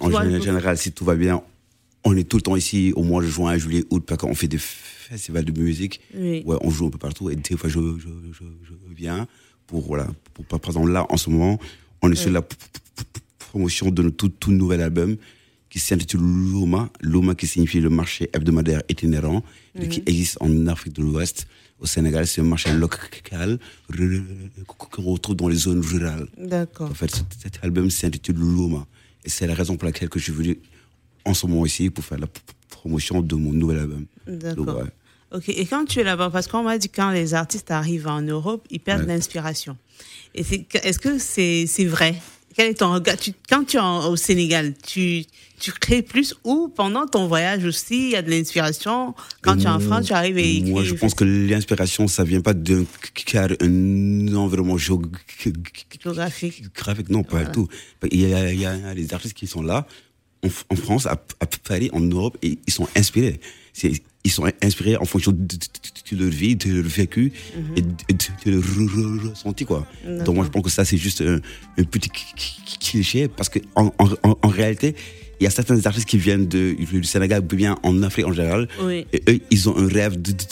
En, 0.00 0.40
général, 0.40 0.78
si 0.78 0.92
tout 0.92 1.04
va 1.04 1.16
bien, 1.16 1.42
on 2.04 2.16
est 2.16 2.22
tout 2.22 2.36
le 2.36 2.42
temps 2.42 2.54
ici 2.54 2.92
au 2.94 3.02
mois 3.02 3.22
de 3.22 3.26
juin, 3.26 3.56
juillet, 3.58 3.84
août, 3.90 4.04
parce 4.06 4.20
qu'on 4.20 4.34
fait 4.36 4.46
des 4.46 4.58
festivals 4.58 5.44
de 5.44 5.60
musique. 5.60 6.00
Oui. 6.16 6.44
Ouais, 6.46 6.56
on 6.60 6.70
joue 6.70 6.86
un 6.86 6.90
peu 6.90 6.98
partout. 6.98 7.28
Et 7.28 7.34
des 7.34 7.56
fois, 7.56 7.68
je, 7.68 7.80
je, 7.98 8.08
je, 8.32 8.44
je 8.62 8.94
viens 8.94 9.26
pour, 9.66 9.82
voilà, 9.82 10.06
pour, 10.32 10.44
par 10.44 10.60
exemple, 10.70 10.92
là, 10.92 11.04
en 11.08 11.16
ce 11.16 11.28
moment, 11.28 11.58
on 12.02 12.12
est 12.12 12.16
sur 12.16 12.30
la 12.30 12.42
promotion 13.38 13.90
de 13.90 14.02
notre 14.02 14.16
tout, 14.16 14.28
tout 14.28 14.52
nouvel 14.52 14.80
album 14.80 15.16
qui 15.70 15.80
s'intitule 15.80 16.20
Loma. 16.20 16.88
Loma 17.00 17.34
qui 17.34 17.48
signifie 17.48 17.80
le 17.80 17.90
marché 17.90 18.30
hebdomadaire 18.32 18.82
itinérant 18.88 19.42
et 19.74 19.88
qui 19.88 20.04
existe 20.06 20.38
en 20.40 20.68
Afrique 20.68 20.92
de 20.92 21.02
l'Ouest. 21.02 21.48
Au 21.80 21.86
Sénégal, 21.86 22.26
c'est 22.26 22.40
un 22.40 22.44
marché 22.44 22.72
local 22.72 23.58
qu'on 24.66 25.02
retrouve 25.02 25.36
dans 25.36 25.48
les 25.48 25.56
zones 25.56 25.80
rurales. 25.80 26.26
D'accord. 26.38 26.90
En 26.90 26.94
fait, 26.94 27.10
cet- 27.42 27.58
album 27.62 27.90
s'intitule 27.90 28.36
Loma. 28.38 28.86
Et 29.24 29.28
c'est 29.28 29.46
la 29.46 29.54
raison 29.54 29.76
pour 29.76 29.86
laquelle 29.86 30.08
que 30.08 30.18
je 30.18 30.24
suis 30.24 30.32
venu 30.32 30.58
en 31.24 31.34
ce 31.34 31.46
moment 31.46 31.66
ici 31.66 31.90
pour 31.90 32.04
faire 32.04 32.18
la 32.18 32.26
promotion 32.68 33.22
de 33.22 33.34
mon 33.34 33.52
nouvel 33.52 33.78
album. 33.80 34.06
D'accord. 34.26 34.78
Ouais. 34.78 34.90
Ok, 35.32 35.48
et 35.48 35.66
quand 35.66 35.84
tu 35.84 35.98
es 36.00 36.04
là-bas, 36.04 36.30
parce 36.30 36.46
qu'on 36.46 36.62
m'a 36.62 36.78
dit 36.78 36.88
que 36.88 36.96
quand 36.96 37.10
les 37.10 37.34
artistes 37.34 37.70
arrivent 37.70 38.06
en 38.06 38.22
Europe, 38.22 38.64
ils 38.70 38.78
perdent 38.80 39.00
Ouais. 39.02 39.08
l'inspiration. 39.14 39.76
Est-ce 40.34 40.98
que 40.98 41.18
c'est, 41.18 41.66
c'est 41.66 41.86
vrai? 41.86 42.14
Quel 42.56 42.70
est 42.70 42.74
ton 42.74 42.92
regard 42.92 43.16
Tu- 43.16 43.32
Quand 43.48 43.64
tu 43.64 43.76
es 43.76 43.80
en- 43.80 44.08
au 44.08 44.16
Sénégal, 44.16 44.74
tu, 44.86 45.24
tu 45.58 45.72
crées 45.72 46.02
plus 46.02 46.34
ou 46.44 46.68
pendant 46.68 47.06
ton 47.06 47.26
voyage 47.26 47.64
aussi, 47.64 48.06
il 48.06 48.10
y 48.10 48.16
a 48.16 48.22
de 48.22 48.30
l'inspiration? 48.30 49.14
Quand 49.42 49.56
tu 49.56 49.64
es 49.64 49.68
en 49.68 49.80
France, 49.80 50.06
tu 50.06 50.12
arrives 50.12 50.38
et 50.38 50.60
Moi, 50.62 50.84
je 50.84 50.94
pense 50.94 51.14
que 51.14 51.24
l'inspiration, 51.24 52.06
ça 52.06 52.22
vient 52.24 52.40
pas 52.40 52.54
d'un 52.54 52.84
un 53.60 54.34
environnement 54.36 54.78
Géographique. 54.78 55.86
géographique. 56.02 56.62
Non, 57.10 57.22
pas 57.24 57.44
du 57.44 57.52
tout. 57.52 57.68
Il 58.10 58.20
y, 58.20 58.34
a, 58.34 58.52
il 58.52 58.60
y 58.60 58.66
a 58.66 58.94
des 58.94 59.12
artistes 59.14 59.34
qui 59.34 59.46
sont 59.46 59.62
là, 59.62 59.86
en, 60.44 60.48
en 60.70 60.76
France, 60.76 61.06
à, 61.06 61.12
à 61.40 61.46
Paris, 61.46 61.90
en 61.92 62.00
Europe, 62.00 62.36
et 62.42 62.58
ils 62.66 62.72
sont 62.72 62.86
inspirés. 62.96 63.40
C'est- 63.72 64.02
Ils 64.26 64.30
sont 64.30 64.46
inspirés 64.62 64.96
en 64.96 65.04
fonction 65.04 65.32
de, 65.32 65.46
leur 66.16 66.30
vie, 66.30 66.56
de 66.56 66.72
leur 66.72 66.84
vécu 66.84 67.32
et 67.76 67.82
de, 67.82 68.50
leur 68.50 68.62
re- 68.62 68.88
re- 68.88 69.28
ressenti, 69.28 69.64
quoi. 69.66 69.86
Donc, 70.24 70.34
moi, 70.36 70.44
je 70.46 70.50
pense 70.50 70.62
que 70.62 70.70
ça, 70.70 70.84
c'est 70.86 70.96
juste 70.96 71.20
un, 71.22 71.40
petit 71.84 72.08
cliché, 72.80 73.28
parce 73.28 73.50
que 73.50 73.58
en, 73.74 73.92
en, 73.98 74.08
en- 74.22 74.38
en 74.40 74.48
réalité, 74.48 74.94
il 75.40 75.44
y 75.44 75.46
a 75.46 75.50
certains 75.50 75.84
artistes 75.86 76.08
qui 76.08 76.18
viennent 76.18 76.46
de, 76.46 76.74
du 76.74 77.04
Sénégal, 77.04 77.40
ou 77.42 77.56
bien 77.56 77.76
en 77.82 78.02
Afrique 78.02 78.26
en 78.26 78.32
général, 78.32 78.68
Oui. 78.82 79.06
et 79.12 79.22
eux, 79.28 79.40
ils 79.50 79.68
ont 79.68 79.76
un 79.76 79.88
rêve 79.88 80.14
de, 80.20 80.32
de- 80.32 80.36
de- 80.36 80.44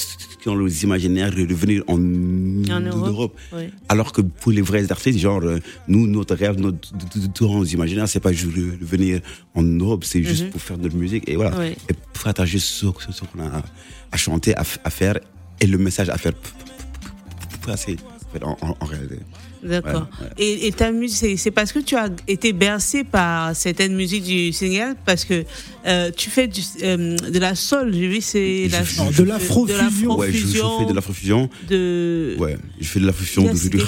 dans 0.45 0.57
leurs 0.57 0.83
imaginaires 0.83 1.31
de 1.31 1.45
venir 1.55 1.85
en, 1.87 1.95
En 1.95 2.81
Europe, 2.81 3.07
Europe. 3.09 3.41
oui. 3.53 3.65
Alors 3.89 4.11
que 4.13 4.23
pour 4.23 4.51
les 4.51 4.61
vrais 4.61 4.91
artistes, 4.91 5.21
genre, 5.21 5.41
euh, 5.45 5.61
nous, 5.87 6.09
notre 6.09 6.35
rêve, 6.35 6.59
notre, 6.59 6.93
de- 6.93 7.21
de- 7.21 7.27
de- 7.29 7.47
nos 7.47 7.65
imaginaires, 7.65 8.09
c'est 8.09 8.19
pas 8.19 8.33
juste 8.33 8.57
de, 8.57 8.73
de 8.77 8.85
venir 8.85 9.21
en 9.55 9.63
Europe, 9.63 10.03
c'est 10.05 10.23
juste 10.25 10.51
pour 10.51 10.61
faire 10.61 10.79
notre 10.79 10.97
musique 10.97 11.29
et 11.29 11.37
voilà. 11.37 11.57
Oui. 11.59 11.77
Et 11.89 11.95
partager 12.25 12.59
ce, 12.59 12.87
ce- 12.87 13.13
ce 13.13 13.21
qu'on 13.25 13.41
a 13.41 13.63
à 14.11 14.17
chanter, 14.17 14.57
à, 14.57 14.65
faire 14.65 15.19
et 15.61 15.67
le 15.69 15.79
message 15.79 16.09
à 16.11 16.19
faire 16.19 16.33
p- 16.35 16.49
p- 17.01 17.67
passé 17.67 17.97
en, 18.05 18.33
fait, 18.33 18.45
en, 18.45 18.57
en- 18.63 18.77
en 18.81 18.85
réalité. 18.87 19.19
D'accord. 19.63 20.09
Ouais, 20.21 20.27
ouais. 20.27 20.33
Et, 20.39 20.67
et 20.67 20.73
ta 20.73 20.91
musique, 20.93 21.39
c'est- 21.39 21.51
parce 21.51 21.73
que 21.73 21.79
tu 21.79 21.95
as 21.97 22.09
été 22.27 22.53
bercé 22.53 23.05
par 23.05 23.55
certaines 23.55 23.95
musiques 23.95 24.25
du 24.25 24.53
Sénégal, 24.53 24.97
parce 25.07 25.25
que 25.25 25.45
euh, 25.87 26.11
tu 26.17 26.31
fais 26.31 26.49
du, 26.49 26.61
euh, 26.83 27.17
de 27.17 27.39
la 27.39 27.55
soul, 27.55 27.93
j'ai 27.95 28.09
vu, 28.09 28.21
c'est 28.21 28.69
la 28.71 28.81
de 29.13 29.23
l'afrofusion. 29.23 30.17
Ouais, 30.19 30.33
je, 30.33 30.39
je 30.39 30.53
fais 30.79 30.87
de 30.89 30.95
l'afrofusion. 30.95 31.51
de 31.69 32.37
Ouais, 32.39 32.57
je 32.81 32.87
fais 32.89 33.01
de 33.01 33.07
l'afrofusion, 33.07 33.43
de, 33.45 33.69
de, 33.69 33.79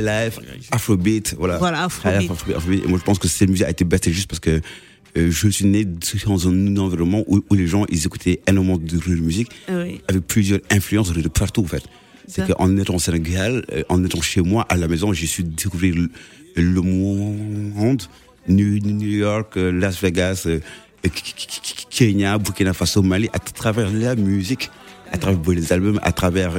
life, 0.00 0.38
afrobeat, 0.70 1.34
voilà. 1.38 1.56
Voilà, 1.58 1.84
afrobeat. 1.84 2.30
Afrobeat, 2.30 2.56
afrobeat. 2.56 2.84
Et 2.84 2.88
moi, 2.88 2.98
je 2.98 3.04
pense 3.04 3.18
que 3.18 3.28
cette 3.28 3.48
musique 3.48 3.66
a 3.66 3.70
été 3.70 3.84
bâtie 3.84 4.12
juste 4.12 4.28
parce 4.28 4.40
que 4.40 4.60
euh, 5.16 5.30
je 5.30 5.48
suis 5.48 5.64
né 5.64 5.84
dans 5.86 6.48
un 6.48 6.76
environnement 6.76 7.24
où, 7.26 7.42
où 7.48 7.54
les 7.54 7.66
gens, 7.66 7.86
ils 7.88 8.04
écoutaient 8.04 8.40
énormément 8.46 8.76
de, 8.76 8.96
de 8.98 9.14
musique 9.14 9.48
Oui. 9.70 10.00
avec 10.08 10.26
plusieurs 10.26 10.60
influences 10.70 11.12
de 11.12 11.28
partout, 11.28 11.62
en 11.62 11.66
fait. 11.66 11.82
C'est 12.28 12.52
qu'en 12.52 12.76
étant 12.76 12.94
au 12.96 12.98
Sénégal, 12.98 13.64
euh, 13.72 13.82
en 13.88 14.04
étant 14.04 14.20
chez 14.20 14.42
moi, 14.42 14.66
à 14.68 14.76
la 14.76 14.86
maison, 14.86 15.12
j'ai 15.12 15.26
su 15.26 15.42
découvrir 15.42 15.94
le, 15.96 16.10
le 16.62 16.80
monde, 16.82 18.02
New, 18.48 18.78
New 18.80 19.08
York, 19.08 19.56
euh, 19.56 19.72
Las 19.72 20.00
Vegas, 20.00 20.44
euh, 20.46 20.60
Kenya, 21.90 22.38
Burkina 22.38 22.72
Faso, 22.74 23.02
Mali, 23.02 23.28
à 23.32 23.38
travers 23.38 23.90
la 23.90 24.14
musique, 24.14 24.70
à 25.12 25.18
travers 25.18 25.40
les 25.54 25.72
albums, 25.72 26.00
à 26.02 26.12
travers 26.12 26.52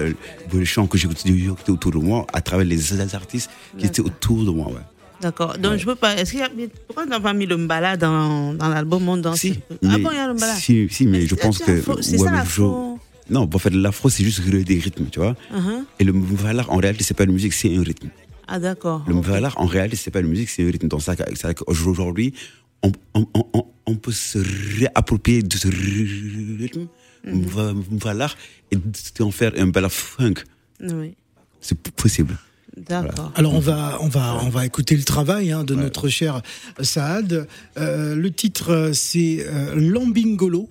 les 0.53 0.65
chants 0.65 0.87
que 0.87 0.97
j'écoutais 0.97 1.31
autour 1.69 1.91
de 1.91 1.97
moi, 1.97 2.25
à 2.33 2.41
travers 2.41 2.65
les 2.65 2.99
artistes 3.15 3.49
qui 3.77 3.85
étaient 3.85 4.01
autour 4.01 4.43
de 4.45 4.51
moi. 4.51 4.67
Ouais. 4.67 4.81
D'accord. 5.21 5.57
Donc, 5.57 5.77
je 5.77 5.85
peux 5.85 5.95
pas. 5.95 6.15
Est-ce 6.15 6.31
qu'il 6.31 6.39
y 6.39 6.43
a. 6.43 6.49
Pourquoi 6.87 7.03
tu 7.03 7.09
n'as 7.09 7.19
pas 7.19 7.33
mis 7.33 7.45
le 7.45 7.57
mbala 7.57 7.97
dans, 7.97 8.53
dans 8.53 8.69
l'album 8.69 9.03
Monde 9.03 9.21
Dansé 9.21 9.49
Si, 9.53 9.59
Ah 9.69 9.75
mais- 9.97 9.97
bon, 9.99 10.09
il 10.11 10.15
y 10.15 10.19
a 10.19 10.27
le 10.27 10.33
mbala 10.33 10.55
si, 10.55 10.87
si, 10.89 11.05
mais 11.05 11.25
je 11.27 11.35
pense 11.35 11.57
que. 11.59 11.83
C'est 12.01 12.17
ouais, 12.17 12.29
ça 12.29 12.43
Non, 13.29 13.49
en 13.53 13.59
fait, 13.59 13.69
l'afro, 13.71 14.09
c'est 14.09 14.23
juste 14.23 14.41
des 14.41 14.79
rythmes, 14.79 15.05
tu 15.11 15.19
vois. 15.19 15.35
Uh-huh. 15.53 15.83
Et 15.99 16.03
le 16.03 16.13
mvalar, 16.13 16.69
en 16.71 16.77
réalité, 16.77 17.03
c'est 17.03 17.13
pas 17.13 17.25
une 17.25 17.31
musique, 17.33 17.53
c'est 17.53 17.75
un 17.75 17.83
rythme. 17.83 18.09
Ah, 18.47 18.59
d'accord. 18.59 19.03
Le 19.07 19.13
Ok. 19.15 19.25
mvalar, 19.25 19.53
en 19.59 19.65
réalité, 19.65 19.95
c'est 19.95 20.11
pas 20.11 20.21
une 20.21 20.27
musique, 20.27 20.49
c'est 20.49 20.63
un 20.67 20.71
rythme. 20.71 20.87
Donc, 20.87 21.01
ça, 21.01 21.15
c'est 21.15 21.43
vrai 21.43 21.53
qu'aujourd'hui, 21.55 22.33
on, 22.81 22.91
on, 23.13 23.27
on, 23.35 23.65
on 23.85 23.95
peut 23.95 24.11
se 24.11 24.39
réapproprier 24.79 25.43
de 25.43 25.55
ce 25.55 25.67
rythme, 25.67 26.87
Mhm. 27.25 27.83
mvalar, 27.91 28.37
et 28.71 28.77
en 29.21 29.31
faire 29.31 29.51
un 29.57 29.67
bala 29.67 29.89
funk. 29.89 30.35
Oui. 30.81 31.15
C'est 31.59 31.77
possible. 31.91 32.37
D'accord. 32.77 33.33
Alors 33.35 33.53
on 33.55 33.59
va 33.59 33.97
on 33.99 34.07
va 34.07 34.39
on 34.41 34.47
va 34.49 34.65
écouter 34.65 34.95
le 34.95 35.03
travail 35.03 35.51
hein, 35.51 35.65
de 35.65 35.75
notre 35.75 36.07
cher 36.07 36.41
Saad. 36.79 37.45
Euh, 37.77 38.15
le 38.15 38.31
titre 38.31 38.71
euh, 38.71 38.93
c'est 38.93 39.45
euh, 39.45 39.75
Lambingolo. 39.75 40.69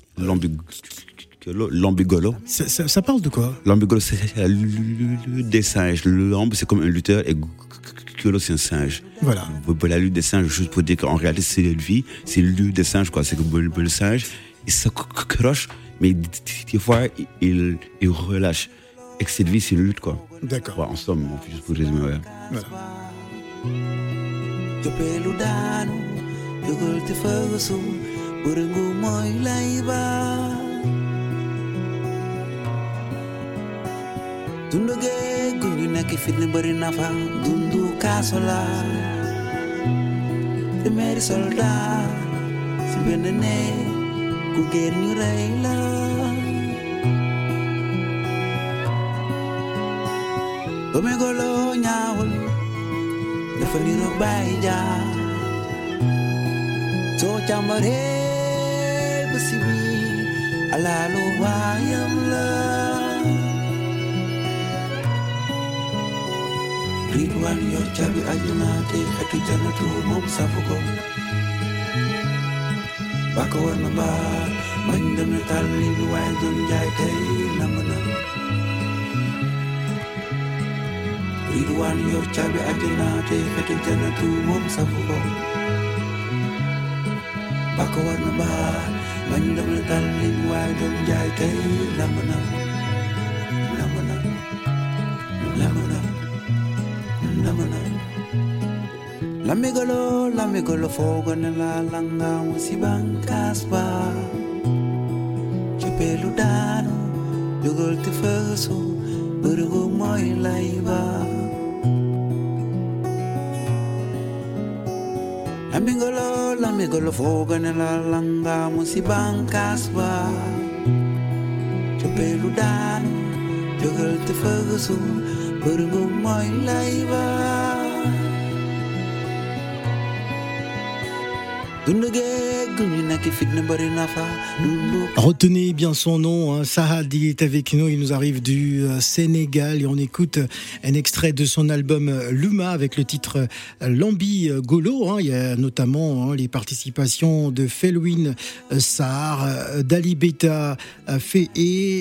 L'ambigolo. 1.52 1.68
L'ambigolo. 1.80 2.34
Ça, 2.46 2.68
ça- 2.68 2.88
ça 2.88 3.02
parle 3.02 3.20
de 3.20 3.28
quoi 3.28 3.54
L'ambigolo, 3.64 4.00
c'est 4.00 4.36
la 4.36 4.48
lutte 4.48 5.48
des 5.48 5.62
singes. 5.62 6.04
Le 6.04 6.30
lambe, 6.30 6.54
c'est 6.54 6.66
comme 6.68 6.82
un 6.82 6.86
lutteur, 6.86 7.22
et 7.28 7.34
golo, 8.22 8.38
c'est 8.38 8.52
un 8.52 8.56
singe. 8.56 9.02
Voilà. 9.22 9.46
La 9.84 9.98
lutte 9.98 10.12
des 10.12 10.22
singes, 10.22 10.46
juste 10.48 10.70
pour 10.70 10.82
dire 10.82 10.96
qu'en 10.96 11.14
réalité, 11.16 11.42
c'est 11.42 11.62
une 11.62 11.78
vie, 11.80 12.04
c'est 12.24 12.42
la 12.42 12.48
lutte 12.50 12.76
des 12.76 12.84
singes, 12.84 13.10
quoi. 13.10 13.24
C'est 13.24 13.36
que 13.36 13.42
le, 13.80 13.88
singe, 13.88 14.26
il 14.66 14.72
s'accroche, 14.72 15.68
mais 16.00 16.14
des 16.14 16.78
fois, 16.78 17.02
il, 17.40 17.78
il 18.00 18.08
relâche. 18.10 18.70
Et 19.20 19.24
que 19.24 19.30
cette 19.30 19.48
vie, 19.48 19.60
c'est 19.60 19.74
une 19.74 19.82
lutte, 19.84 20.00
quoi. 20.00 20.24
D'accord. 20.42 20.78
Ouais, 20.78 20.86
en 20.86 20.96
somme, 20.96 21.26
juste 21.50 21.64
pour 21.64 21.74
résumer, 21.74 22.00
ouais. 22.02 22.20
Jopelu 24.82 25.32
géej 34.70 35.52
gu 35.60 35.68
ñu 35.78 35.86
nekk 35.94 36.10
fitne 36.22 36.46
bëri 36.52 36.72
na 36.80 36.88
dundu 37.44 37.82
kaaso 38.02 38.38
la 38.48 38.60
téeméeri 40.82 41.20
soldat 41.30 42.10
si 42.90 42.96
benn 43.04 43.24
néeg 43.42 43.78
ku 44.54 44.60
géer 44.72 44.92
ñu 45.02 45.10
rey 45.20 45.44
la 45.64 45.76
gome 50.92 51.12
golo 51.20 51.50
ñaawul 51.84 52.32
dafa 53.58 53.78
niroog 53.84 54.14
bàyyi 54.20 54.54
jaar 54.64 55.06
soo 57.20 57.36
càmbaree 57.48 59.26
ba 59.30 59.38
si 59.46 59.56
biir 59.64 60.26
alaalu 60.74 61.22
baayam 61.40 62.17
wariyo 67.48 67.80
jabi 67.96 68.20
ajinaate 68.32 68.98
xetu 69.16 69.38
janatu 69.48 69.86
moom 70.08 70.24
safugo. 70.36 70.76
Bako 73.36 73.58
war 73.66 73.76
na 73.84 73.90
baa 73.98 74.44
bañ 74.86 75.02
dem 75.16 75.30
na 75.34 75.40
tàlli 75.48 75.86
bi 75.96 76.04
waaye 76.12 76.32
doon 76.40 76.58
jaay 76.70 76.88
tey 76.98 77.16
lamb 77.58 77.78
na. 77.88 77.96
Ridwaan 81.52 81.98
yor 82.12 82.26
caabi 82.36 82.60
ajinaate 82.70 83.36
xetu 83.54 83.74
janatu 83.86 84.26
moom 84.46 84.64
safugo. 84.74 85.18
Bako 87.76 87.98
war 88.06 88.18
na 88.24 88.32
baa 88.40 88.76
bañ 89.30 89.44
dem 89.56 89.68
na 89.74 89.80
tàlli 89.90 90.28
bi 90.36 90.42
waaye 90.52 90.72
doon 90.80 90.94
jaay 91.08 91.28
tey 91.38 91.56
lamb 91.98 92.18
na. 92.28 92.36
Lamigolo, 99.58 100.30
lamigolo 100.30 100.88
fogo 100.88 101.34
nilalanga 101.34 102.46
usibang 102.54 103.18
kasba 103.26 103.82
Chupelu 105.82 106.30
dano, 106.38 106.94
yugol 107.66 107.98
tifaso, 107.98 108.78
burugo 109.42 109.90
moy 109.90 110.38
laiva. 110.38 111.02
Lamigolo, 115.74 116.54
lamigolo 116.54 117.10
fogo 117.10 117.58
nilalanga 117.58 118.70
usibang 118.78 119.42
kasba 119.50 120.30
Chupelu 121.98 122.54
dano, 122.54 123.10
yugol 123.82 124.14
tifaso, 124.22 124.94
burugo 125.58 126.06
moy 126.22 126.46
laiva. 126.62 127.67
Retenez 135.16 135.72
bien 135.72 135.94
son 135.94 136.18
nom, 136.18 136.52
hein, 136.54 136.64
Sahad 136.64 137.12
il 137.14 137.28
est 137.28 137.40
avec 137.40 137.72
nous, 137.72 137.88
il 137.88 137.98
nous 137.98 138.12
arrive 138.12 138.42
du 138.42 138.82
euh, 138.82 139.00
Sénégal 139.00 139.80
et 139.80 139.86
on 139.86 139.96
écoute 139.96 140.38
un 140.84 140.92
extrait 140.92 141.32
de 141.32 141.46
son 141.46 141.70
album 141.70 142.10
euh, 142.10 142.30
Luma 142.30 142.72
avec 142.72 142.98
le 142.98 143.04
titre 143.04 143.48
euh, 143.82 143.88
Lambi 143.88 144.50
euh, 144.50 144.60
Golo. 144.60 145.08
hein. 145.08 145.16
il 145.20 145.28
y 145.28 145.32
a 145.34 145.56
notamment 145.56 146.30
hein, 146.30 146.36
les 146.36 146.46
participations 146.46 147.50
de 147.50 147.66
Felwin 147.66 148.34
euh, 148.70 148.80
Sahar, 148.80 149.46
euh, 149.46 149.82
d'Ali 149.82 150.14
Beta 150.14 150.76
euh, 151.08 151.18
Fee, 151.18 151.48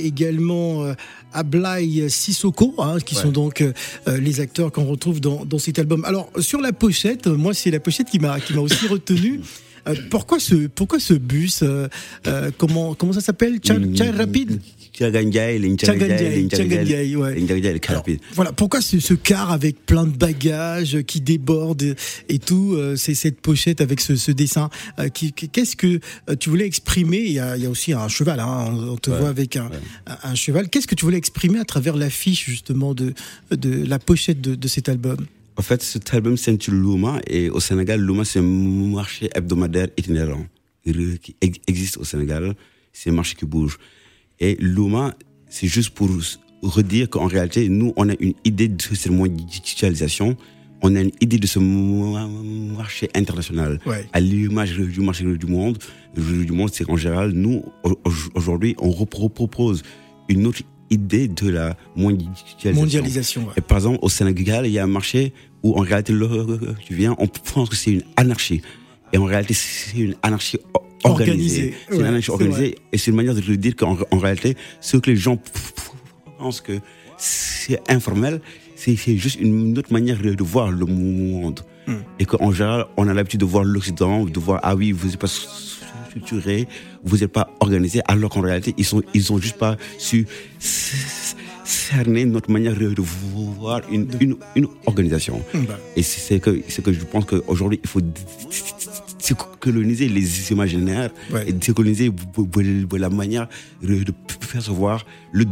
également 0.05 0.83
euh, 0.83 0.93
Ablai 1.31 2.09
Sissoko, 2.09 2.73
hein, 2.79 2.97
qui 2.99 3.15
sont 3.15 3.31
donc 3.31 3.61
euh, 3.61 3.71
euh, 4.09 4.17
les 4.17 4.41
acteurs 4.41 4.73
qu'on 4.73 4.85
retrouve 4.85 5.21
dans, 5.21 5.45
dans 5.45 5.59
cet 5.59 5.79
album. 5.79 6.03
Alors 6.03 6.29
sur 6.39 6.59
la 6.59 6.73
pochette, 6.73 7.27
moi 7.27 7.53
c'est 7.53 7.71
la 7.71 7.79
pochette 7.79 8.09
qui 8.09 8.19
m'a 8.19 8.41
qui 8.41 8.53
m'a 8.53 8.59
aussi 8.61 8.85
retenu. 8.89 9.39
Euh, 9.87 9.95
pourquoi 10.09 10.39
ce 10.39 10.67
pourquoi 10.67 10.99
ce 10.99 11.13
bus 11.13 11.61
euh, 11.63 11.87
euh, 12.27 12.51
comment 12.57 12.93
comment 12.95 13.13
ça 13.13 13.21
s'appelle? 13.21 13.59
Char, 13.63 13.77
Char 13.95 14.13
rapide? 14.15 14.59
Voilà 18.33 18.51
pourquoi 18.51 18.81
ce, 18.81 18.99
ce 18.99 19.13
car 19.13 19.51
avec 19.51 19.85
plein 19.85 20.05
de 20.05 20.17
bagages 20.17 21.01
qui 21.03 21.21
déborde 21.21 21.95
et 22.29 22.39
tout 22.39 22.73
euh, 22.73 22.95
c'est 22.95 23.13
cette 23.13 23.39
pochette 23.39 23.79
avec 23.81 24.01
ce, 24.01 24.15
ce 24.15 24.31
dessin 24.31 24.69
euh, 24.99 25.09
qu'est-ce 25.09 25.75
que 25.75 25.99
tu 26.39 26.49
voulais 26.49 26.65
exprimer? 26.65 27.19
Il 27.19 27.33
y 27.33 27.39
a, 27.39 27.55
il 27.57 27.63
y 27.63 27.65
a 27.65 27.69
aussi 27.69 27.93
un 27.93 28.07
cheval 28.07 28.39
hein, 28.39 28.73
on 28.73 28.97
te 28.97 29.11
Ouais, 29.11 29.19
voit 29.19 29.29
avec 29.29 29.55
un, 29.55 29.65
ouais. 29.69 29.77
un, 30.07 30.31
un 30.31 30.35
cheval. 30.35 30.69
Qu'est-ce 30.69 30.87
que 30.87 30.95
tu 30.95 31.05
voulais 31.05 31.17
exprimer 31.17 31.59
à 31.59 31.65
travers 31.65 31.95
l'affiche 31.95 32.45
justement 32.45 32.93
de 32.93 33.13
de 33.51 33.85
la 33.85 33.99
pochette 33.99 34.41
de, 34.41 34.55
de 34.55 34.67
cet 34.67 34.89
album? 34.89 35.17
En 35.57 35.61
fait, 35.63 35.81
cet 35.81 36.13
album 36.13 36.37
s'intitule 36.37 36.75
Luma 36.79 37.19
et 37.27 37.49
au 37.49 37.59
Sénégal, 37.59 37.99
Luma 38.01 38.23
c'est 38.25 38.39
un 38.39 38.43
marché 38.43 39.29
hebdomadaire 39.33 39.87
itinérant 39.97 40.45
qui 40.85 41.35
ex- 41.41 41.59
existe 41.67 41.97
au 41.97 42.03
Sénégal. 42.03 42.55
C'est 42.93 43.09
un 43.09 43.13
marché 43.13 43.35
qui 43.35 43.45
bouge. 43.45 43.77
Et 44.39 44.55
Luma, 44.59 45.15
c'est 45.49 45.67
juste 45.67 45.89
pour 45.91 46.09
redire 46.61 47.09
qu'en 47.09 47.25
réalité, 47.27 47.69
nous, 47.69 47.91
on 47.97 48.07
a 48.09 48.13
une 48.19 48.33
idée 48.45 48.67
de 48.67 48.81
cette 48.81 49.11
mondialisation. 49.11 50.37
On 50.83 50.95
a 50.95 51.01
une 51.01 51.11
idée 51.21 51.39
de 51.39 51.47
ce 51.47 51.57
marché 51.57 53.09
international. 53.15 53.79
Ouais. 53.87 54.05
À 54.13 54.19
l'image 54.19 54.77
du 54.77 55.01
marché 55.01 55.23
du 55.25 55.47
monde, 55.47 55.79
du 56.15 56.51
monde, 56.51 56.69
c'est 56.71 56.83
qu'en 56.85 56.97
général, 56.97 57.31
nous, 57.31 57.63
au- 57.83 57.91
au- 57.91 58.11
aujourd'hui, 58.35 58.75
on 58.77 58.91
repropose 58.91 59.81
une 60.29 60.45
autre 60.45 60.61
idée 60.89 61.27
de 61.27 61.49
la 61.49 61.75
mondialisation. 61.95 62.73
Mondialisation. 62.73 63.41
ouais. 63.45 63.53
Et 63.57 63.61
par 63.61 63.77
exemple, 63.77 63.99
au 64.01 64.09
Sénégal, 64.09 64.65
il 64.65 64.71
y 64.71 64.79
a 64.79 64.83
un 64.83 64.87
marché 64.87 65.33
où 65.63 65.77
en 65.77 65.81
réalité, 65.81 66.13
tu 66.85 66.95
viens, 66.95 67.15
on 67.17 67.27
pense 67.27 67.69
que 67.69 67.75
c'est 67.75 67.91
une 67.91 68.03
anarchie. 68.15 68.61
Et 69.13 69.17
en 69.17 69.25
réalité, 69.25 69.53
c'est 69.53 69.97
une 69.97 70.15
anarchie 70.23 70.59
organisée. 71.03 71.73
C'est 71.89 71.95
une 71.97 72.05
anarchie 72.05 72.31
organisée. 72.31 72.75
Et 72.91 72.97
c'est 72.97 73.11
une 73.11 73.17
manière 73.17 73.35
de 73.35 73.41
le 73.41 73.57
dire 73.57 73.75
qu'en 73.75 73.97
en 74.11 74.17
réalité, 74.17 74.55
ce 74.81 74.97
que 74.97 75.09
les 75.09 75.17
gens 75.17 75.37
pensent 76.37 76.61
que 76.61 76.79
c'est 77.17 77.79
informel, 77.89 78.41
c'est 78.75 78.95
juste 79.17 79.39
une 79.39 79.77
autre 79.77 79.91
manière 79.91 80.19
de 80.19 80.43
voir 80.43 80.71
le 80.71 80.85
monde. 80.85 81.61
Hmm. 81.87 81.95
Et 82.19 82.25
qu'en 82.25 82.51
général, 82.51 82.85
on 82.97 83.07
a 83.07 83.13
l'habitude 83.13 83.39
de 83.39 83.45
voir 83.45 83.63
l'Occident, 83.63 84.25
de 84.25 84.39
voir, 84.39 84.59
ah 84.61 84.75
oui, 84.75 84.91
vous 84.91 85.07
n'êtes 85.07 85.17
pas 85.17 85.27
structuré, 86.21 86.67
vous 87.03 87.17
n'êtes 87.17 87.31
pas 87.31 87.49
organisé, 87.59 88.01
alors 88.07 88.29
qu'en 88.29 88.41
réalité, 88.41 88.73
ils 88.77 88.85
sont, 88.85 89.01
ils 89.13 89.31
ont 89.31 89.37
juste 89.39 89.57
pas 89.57 89.77
su 89.97 90.25
cerner 91.63 92.25
notre 92.25 92.49
manière 92.51 92.75
de 92.75 92.93
voir 93.01 93.81
une, 93.91 94.07
une, 94.21 94.35
une 94.55 94.67
organisation. 94.85 95.41
Bah, 95.53 95.77
Et 95.95 96.01
c'est 96.03 96.39
que, 96.39 96.51
que 96.81 96.93
je 96.93 97.03
pense 97.03 97.25
qu'aujourd'hui, 97.25 97.79
il 97.83 97.89
faut 97.89 98.01
décoloniser 99.29 100.07
les 100.07 100.51
imaginaires 100.51 101.11
Ouais. 101.31 101.49
et 101.49 101.53
décoloniser 101.53 102.11
la 102.93 103.09
manière 103.09 103.47
de 103.81 104.11
percevoir 104.51 105.05
le 105.33 105.45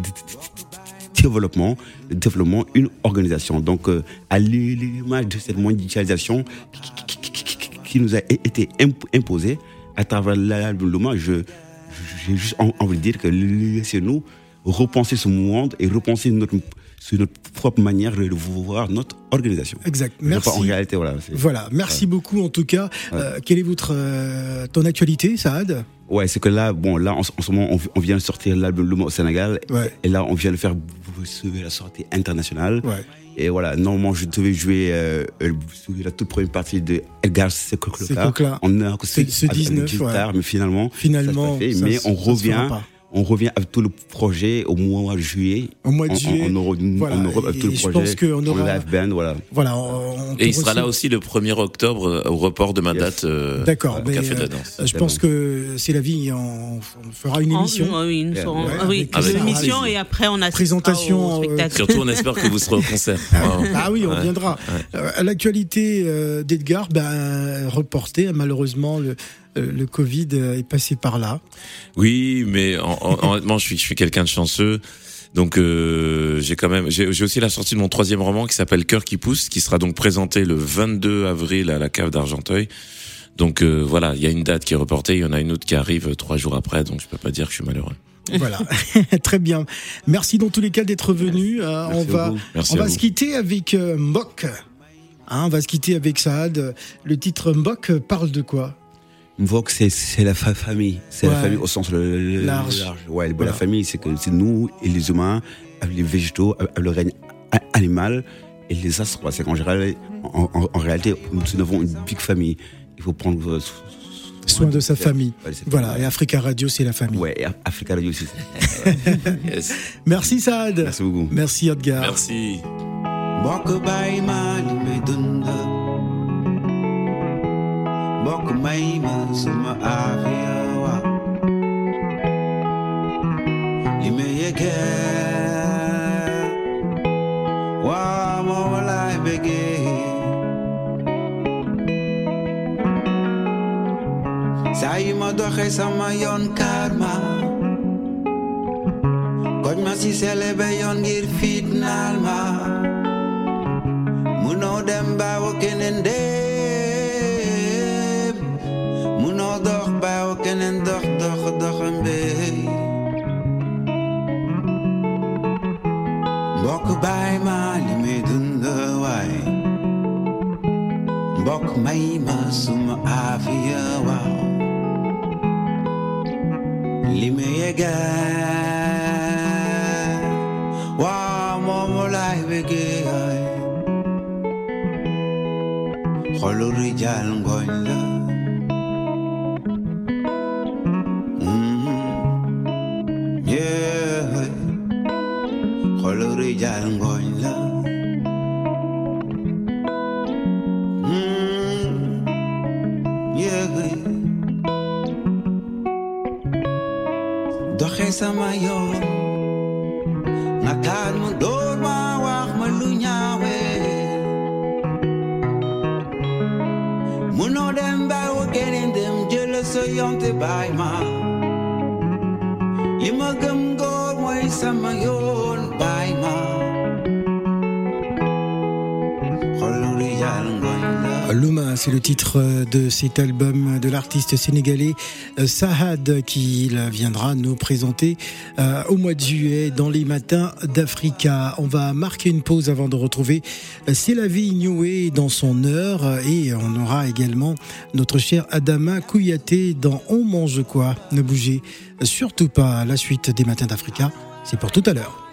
développement, 1.22 1.76
le 2.10 2.16
développement, 2.16 2.66
une 2.76 2.90
organisation. 3.04 3.60
Donc, 3.60 3.90
euh, 3.90 4.04
à 4.30 4.40
l'image 4.40 5.28
de 5.28 5.38
cette 5.40 5.58
mondialisation 5.58 6.46
qui, 7.08 7.18
qui- 7.20 7.32
qui- 7.32 7.58
qui- 7.58 7.70
qui 7.84 8.00
nous 8.00 8.16
a 8.16 8.20
été 8.20 8.70
imp- 8.80 9.06
imposée 9.14 9.58
à 9.98 10.04
travers 10.06 10.36
l'album 10.36 10.92
Loma, 10.92 11.16
je, 11.16 11.44
j'ai 12.26 12.36
juste 12.38 12.56
en- 12.60 12.74
envie 12.80 12.98
de 12.98 13.02
dire 13.04 13.18
que 13.18 13.28
laissez-nous 13.28 14.24
repenser 14.64 15.16
ce 15.16 15.28
monde 15.28 15.76
et 15.80 15.88
repenser 15.88 16.32
notre, 16.32 16.56
sur 17.00 17.20
notre 17.20 17.34
propre 17.54 17.82
manière 17.82 18.12
de 18.16 18.28
voir 18.34 18.90
notre 18.90 19.16
organisation. 19.32 19.78
exact. 19.86 20.18
Pas, 20.20 20.26
En 20.26 20.30
Merci. 20.30 20.62
réalité, 20.62 20.96
voilà. 20.96 21.16
Voilà, 21.34 21.70
merci 21.72 22.06
beaucoup 22.08 22.42
en 22.44 22.50
tout 22.50 22.66
cas. 22.66 22.90
Euh, 23.14 23.40
quelle 23.46 23.60
est 23.60 23.64
votre 23.64 23.92
euh, 23.94 24.66
ton 24.68 24.84
actualité, 24.86 25.38
Saad? 25.38 25.86
Ouais, 26.10 26.28
c'est 26.28 26.40
que 26.40 26.50
là, 26.50 26.74
bon, 26.74 26.98
là, 26.98 27.14
en, 27.14 27.24
ce- 27.24 27.32
en 27.38 27.42
ce 27.42 27.52
moment, 27.52 27.68
on, 27.72 27.80
on 27.96 28.00
vient 28.00 28.16
de 28.16 28.22
sortir 28.22 28.56
l'album 28.56 29.02
au 29.02 29.10
Sénégal. 29.10 29.60
Ouais. 29.70 29.92
Et 30.04 30.10
là, 30.10 30.24
on 30.24 30.34
vient 30.36 30.52
de 30.52 30.58
faire 30.58 30.76
la 31.54 31.70
sortie 31.70 32.06
internationale. 32.12 32.82
Ouais. 32.84 33.04
Et 33.38 33.50
voilà, 33.50 33.76
normalement, 33.76 34.14
je 34.14 34.26
devais 34.26 34.54
jouer 34.54 34.90
euh, 34.92 35.26
euh, 35.42 35.52
la 36.04 36.12
toute 36.12 36.30
première 36.30 36.50
partie 36.50 36.82
de 36.82 37.02
Edgar 37.22 37.52
Secocla. 37.52 38.60
On 38.62 38.82
a 38.82 38.96
Ce- 39.04 39.26
ce 39.30 39.46
19, 39.46 40.00
ouais. 40.00 40.14
tard, 40.14 40.34
mais 40.34 40.42
finalement, 40.42 40.90
Finalement, 40.94 41.54
ça 41.56 41.60
s'est 41.60 41.68
fait. 41.68 41.74
ça 41.74 41.86
mais 41.86 41.98
on 42.06 42.16
ça 42.16 42.32
revient. 42.32 42.68
On 43.18 43.24
revient 43.24 43.50
avec 43.56 43.72
tout 43.72 43.82
le 43.82 43.90
projet 44.10 44.64
au 44.66 44.76
mois 44.76 45.16
de 45.16 45.20
juillet. 45.20 45.70
Au 45.86 45.92
mois 45.92 46.08
de 46.10 46.14
En- 46.14 46.16
juillet, 46.16 46.50
Europe, 46.50 46.78
voilà, 46.98 47.16
en 47.16 47.24
Europe, 47.24 47.46
avec 47.48 47.62
tout 47.62 47.68
le 47.68 47.74
et 47.74 47.76
je 47.78 47.82
projet. 47.90 48.00
pense 48.00 48.16
qu'on 48.16 48.46
aura- 48.46 48.74
live 48.76 48.86
band, 48.92 49.08
voilà. 49.14 49.36
Voilà. 49.54 49.78
on- 49.78 50.34
on 50.34 50.38
Et 50.38 50.48
il 50.48 50.54
sera 50.54 50.74
là 50.74 50.86
aussi 50.86 51.08
le 51.10 51.20
1er 51.20 51.54
octobre 51.54 52.08
euh, 52.10 52.30
au 52.30 52.36
report 52.36 52.74
de 52.74 52.82
ma 52.82 52.92
Yes. 52.92 53.00
date 53.00 53.24
euh, 53.24 53.64
D'accord, 53.64 54.02
au 54.06 54.10
Café 54.10 54.36
de 54.36 54.40
la 54.40 54.44
euh, 54.44 54.48
Danse. 54.48 54.82
Je 54.86 54.98
pense 54.98 55.18
que 55.18 55.76
c'est 55.78 55.94
la 55.94 56.02
vie. 56.02 56.32
On, 56.34 56.78
on 56.78 57.12
fera 57.14 57.42
une 57.42 57.54
émission. 57.54 57.88
Ah 57.94 58.06
oui, 58.06 58.20
une, 58.22 58.34
Ouais, 58.34 58.46
ouais, 58.46 58.72
ah 58.82 58.86
oui, 58.88 59.08
avec 59.14 59.16
une 59.16 59.22
Sarah 59.34 59.50
émission 59.50 59.86
et 59.86 59.96
après 59.96 60.28
on 60.28 60.42
a 60.42 60.52
Présentation, 60.52 61.42
euh, 61.42 61.70
Surtout, 61.74 62.00
on 62.00 62.08
espère 62.10 62.34
que 62.34 62.48
vous 62.48 62.60
serez 62.60 62.76
au 62.78 62.82
concert. 62.82 63.20
Ah 63.76 63.92
oui, 63.92 64.06
on 64.06 64.12
Ouais. 64.12 64.22
viendra. 64.22 64.58
Euh, 64.94 65.10
à 65.16 65.24
L'actualité 65.24 66.04
d'Edgar, 66.44 66.90
ben, 66.90 67.68
reportée, 67.70 68.30
malheureusement, 68.34 69.00
le, 69.00 69.16
le 69.62 69.86
Covid 69.86 70.28
euh, 70.34 70.58
est 70.58 70.64
passé 70.68 70.96
par 70.96 71.20
là. 71.20 71.42
Oui, 71.96 72.44
mais 72.48 72.78
en- 72.78 72.98
en- 73.02 73.32
honnêtement, 73.34 73.58
je 73.58 73.66
suis, 73.66 73.78
je 73.78 73.82
suis 73.82 73.96
quelqu'un 73.96 74.24
de 74.24 74.28
chanceux. 74.30 74.82
Donc 75.34 75.58
euh, 75.58 76.40
j'ai 76.40 76.56
quand 76.56 76.70
même, 76.70 76.90
j'ai 76.90 77.08
aussi 77.24 77.40
la 77.42 77.50
sortie 77.50 77.76
de 77.76 77.80
mon 77.82 77.90
troisième 77.90 78.22
roman 78.22 78.46
qui 78.48 78.56
s'appelle 78.56 78.86
Cœur 78.86 79.04
qui 79.04 79.18
pousse, 79.18 79.50
qui 79.50 79.60
sera 79.60 79.78
donc 79.78 79.94
présenté 79.94 80.46
le 80.46 80.56
22 80.56 81.26
avril 81.26 81.72
à 81.72 81.78
la 81.80 81.90
cave 81.90 82.10
d'Argenteuil. 82.10 82.70
Donc 83.36 83.62
euh, 83.62 83.82
voilà, 83.86 84.14
il 84.16 84.22
y 84.22 84.28
a 84.28 84.30
une 84.30 84.44
date 84.44 84.64
qui 84.64 84.76
est 84.76 84.78
reportée, 84.78 85.16
il 85.16 85.20
y 85.20 85.26
en 85.26 85.34
a 85.34 85.42
une 85.42 85.52
autre 85.52 85.66
qui 85.66 85.76
arrive 85.76 86.08
euh, 86.08 86.16
trois 86.16 86.38
jours 86.38 86.56
après, 86.56 86.86
donc 86.86 87.02
je 87.02 87.08
peux 87.08 87.18
pas 87.18 87.32
dire 87.32 87.48
que 87.48 87.52
je 87.52 87.56
suis 87.58 87.66
malheureux. 87.66 87.96
Voilà, 88.38 88.60
très 89.24 89.40
bien. 89.40 89.66
Merci 90.08 90.38
dans 90.38 90.48
tous 90.50 90.62
les 90.62 90.72
cas 90.72 90.86
d'être 90.86 91.14
venu. 91.14 91.62
Euh, 91.62 91.86
on 91.90 92.04
va, 92.06 92.34
on 92.56 92.76
va 92.78 92.86
vous. 92.86 92.94
se 92.94 92.98
quitter 92.98 93.36
avec 93.36 93.74
euh, 93.74 93.98
Mbok. 93.98 94.46
Hein, 95.28 95.44
on 95.46 95.50
va 95.50 95.60
se 95.62 95.68
quitter 95.68 95.96
avec 95.96 96.18
Saad. 96.18 96.76
Le 97.04 97.18
titre 97.18 97.52
Mbok 97.52 98.00
parle 98.00 98.32
de 98.32 98.42
quoi? 98.42 98.78
Mvok, 99.38 99.70
c'est 99.70 99.90
c'est 99.90 100.24
la 100.24 100.34
fa- 100.34 100.54
famille. 100.54 101.00
C'est 101.10 101.28
Ouais. 101.28 101.34
la 101.34 101.42
famille 101.42 101.58
au 101.58 101.68
sens 101.68 101.92
le- 101.92 102.20
le- 102.20 102.42
Large. 102.46 102.86
Ouais, 103.10 103.34
Voilà. 103.34 103.52
la 103.52 103.58
famille, 103.58 103.84
c'est 103.84 103.98
que 103.98 104.10
c'est 104.16 104.32
nous 104.32 104.70
et 104.82 104.88
les 104.88 105.10
humains, 105.10 105.42
avec 105.82 105.96
les 105.98 106.04
végétaux, 106.04 106.56
avec 106.60 106.78
le 106.80 106.90
règne 106.90 107.12
a- 107.52 107.60
animal 107.74 108.24
et 108.70 108.76
les 108.76 109.02
astres. 109.02 109.20
C'est 109.32 109.44
qu'en 109.44 109.56
général, 109.56 109.94
en, 110.24 110.50
en- 110.54 110.70
en 110.74 110.80
réalité, 110.80 111.14
nous 111.34 111.42
avons 111.62 111.82
une 111.82 111.96
big 112.06 112.20
famille. 112.20 112.56
Il 112.98 113.04
faut 113.04 113.14
prendre 113.14 113.50
euh, 113.50 113.60
so- 113.60 113.74
Soin 114.48 114.68
de 114.68 114.80
sa 114.80 114.96
famille. 114.96 115.34
Ouais, 115.44 115.52
c'est- 115.54 115.68
Voilà, 115.68 115.98
et 116.00 116.06
Africa 116.06 116.40
Radio, 116.40 116.68
c'est 116.70 116.84
la 116.84 116.94
famille. 116.94 117.18
Ouais, 117.20 117.34
et 117.36 117.46
Africa 117.66 117.96
Radio 117.96 118.12
aussi. 118.12 118.28
Yes. 119.44 119.74
Merci 120.06 120.40
Saad. 120.40 120.78
Merci 120.80 121.04
beaucoup. 121.04 121.28
Merci 121.32 121.68
Edgar. 121.70 122.02
Merci. 122.02 122.60
Boku 128.26 128.58
maima 128.58 129.30
suma 129.38 129.78
aviawa 129.78 130.96
Imeyeke 134.02 134.74
Wa 137.86 138.42
mawala 138.42 139.14
ibege 139.14 139.66
Sayima 144.74 145.30
doxe 145.38 145.70
sama 145.70 146.10
yon 146.12 146.50
karma. 146.58 147.14
Koj 149.64 149.78
ma 149.86 149.94
si 149.96 150.12
selebe 150.12 150.68
yon 150.82 151.00
gir 151.06 151.30
fitnal 151.40 152.20
ma. 152.26 152.40
Muno 154.44 154.82
dem 154.84 155.16
bawo 155.16 155.56
kenende 155.62 156.45
en 160.62 160.76
een 160.76 160.84
dag, 160.84 161.02
and 161.02 161.60
dag 161.60 161.80
en 161.80 162.04
by 167.00 167.38
my 167.44 167.80
bij 168.02 168.30
in 168.30 168.62
the 168.62 168.98
way, 169.00 169.30
Bok 171.44 171.76
mij 171.76 172.20
ma 172.26 172.50
sum 172.52 172.90
avia 173.04 174.02
wai. 174.04 174.25
sa 208.16 208.32
mayo 208.32 208.96
Nakad 210.64 211.20
mo 211.20 211.36
doon 211.36 211.84
mawak 211.84 212.56
malunyawe. 212.56 213.60
Muno 217.36 217.76
dem 217.76 218.08
ba 218.08 218.32
wakenin 218.40 218.96
dem 218.96 219.28
jelo 219.28 219.60
so 219.68 219.84
yom 219.84 220.16
te 220.16 220.32
bay 220.32 220.72
ma 220.72 221.04
Limaga 223.04 223.52
C'est 231.76 231.92
le 231.92 232.00
titre 232.00 232.66
de 232.72 232.90
cet 232.90 233.20
album 233.20 233.80
de 233.80 233.90
l'artiste 233.90 234.38
sénégalais 234.38 234.94
euh, 235.40 235.46
Sahad 235.46 236.22
qui 236.24 236.72
viendra 236.90 237.36
nous 237.36 237.56
présenter 237.56 238.18
euh, 238.60 238.84
au 238.88 238.96
mois 238.96 239.14
de 239.14 239.20
juillet 239.20 239.72
dans 239.72 239.90
les 239.90 240.06
matins 240.06 240.54
d'Africa. 240.64 241.54
On 241.58 241.68
va 241.68 241.94
marquer 241.94 242.30
une 242.30 242.44
pause 242.44 242.70
avant 242.70 242.88
de 242.88 242.96
retrouver 242.96 243.42
euh, 243.90 243.94
C'est 243.94 244.14
la 244.14 244.28
vie 244.28 244.48
Ignoé 244.48 245.12
dans 245.12 245.30
son 245.30 245.66
heure 245.66 246.06
euh, 246.06 246.20
et 246.22 246.54
on 246.54 246.82
aura 246.82 247.08
également 247.08 247.56
notre 247.94 248.20
cher 248.20 248.46
Adama 248.52 249.02
Kouyaté 249.02 249.74
dans 249.74 250.02
On 250.08 250.24
mange 250.24 250.64
quoi? 250.64 250.96
Ne 251.12 251.22
bougez 251.22 251.62
surtout 252.04 252.48
pas 252.48 252.86
la 252.86 252.96
suite 252.96 253.36
des 253.36 253.44
matins 253.44 253.66
d'Africa. 253.68 254.12
C'est 254.46 254.60
pour 254.60 254.72
tout 254.72 254.84
à 254.86 254.94
l'heure. 254.94 255.25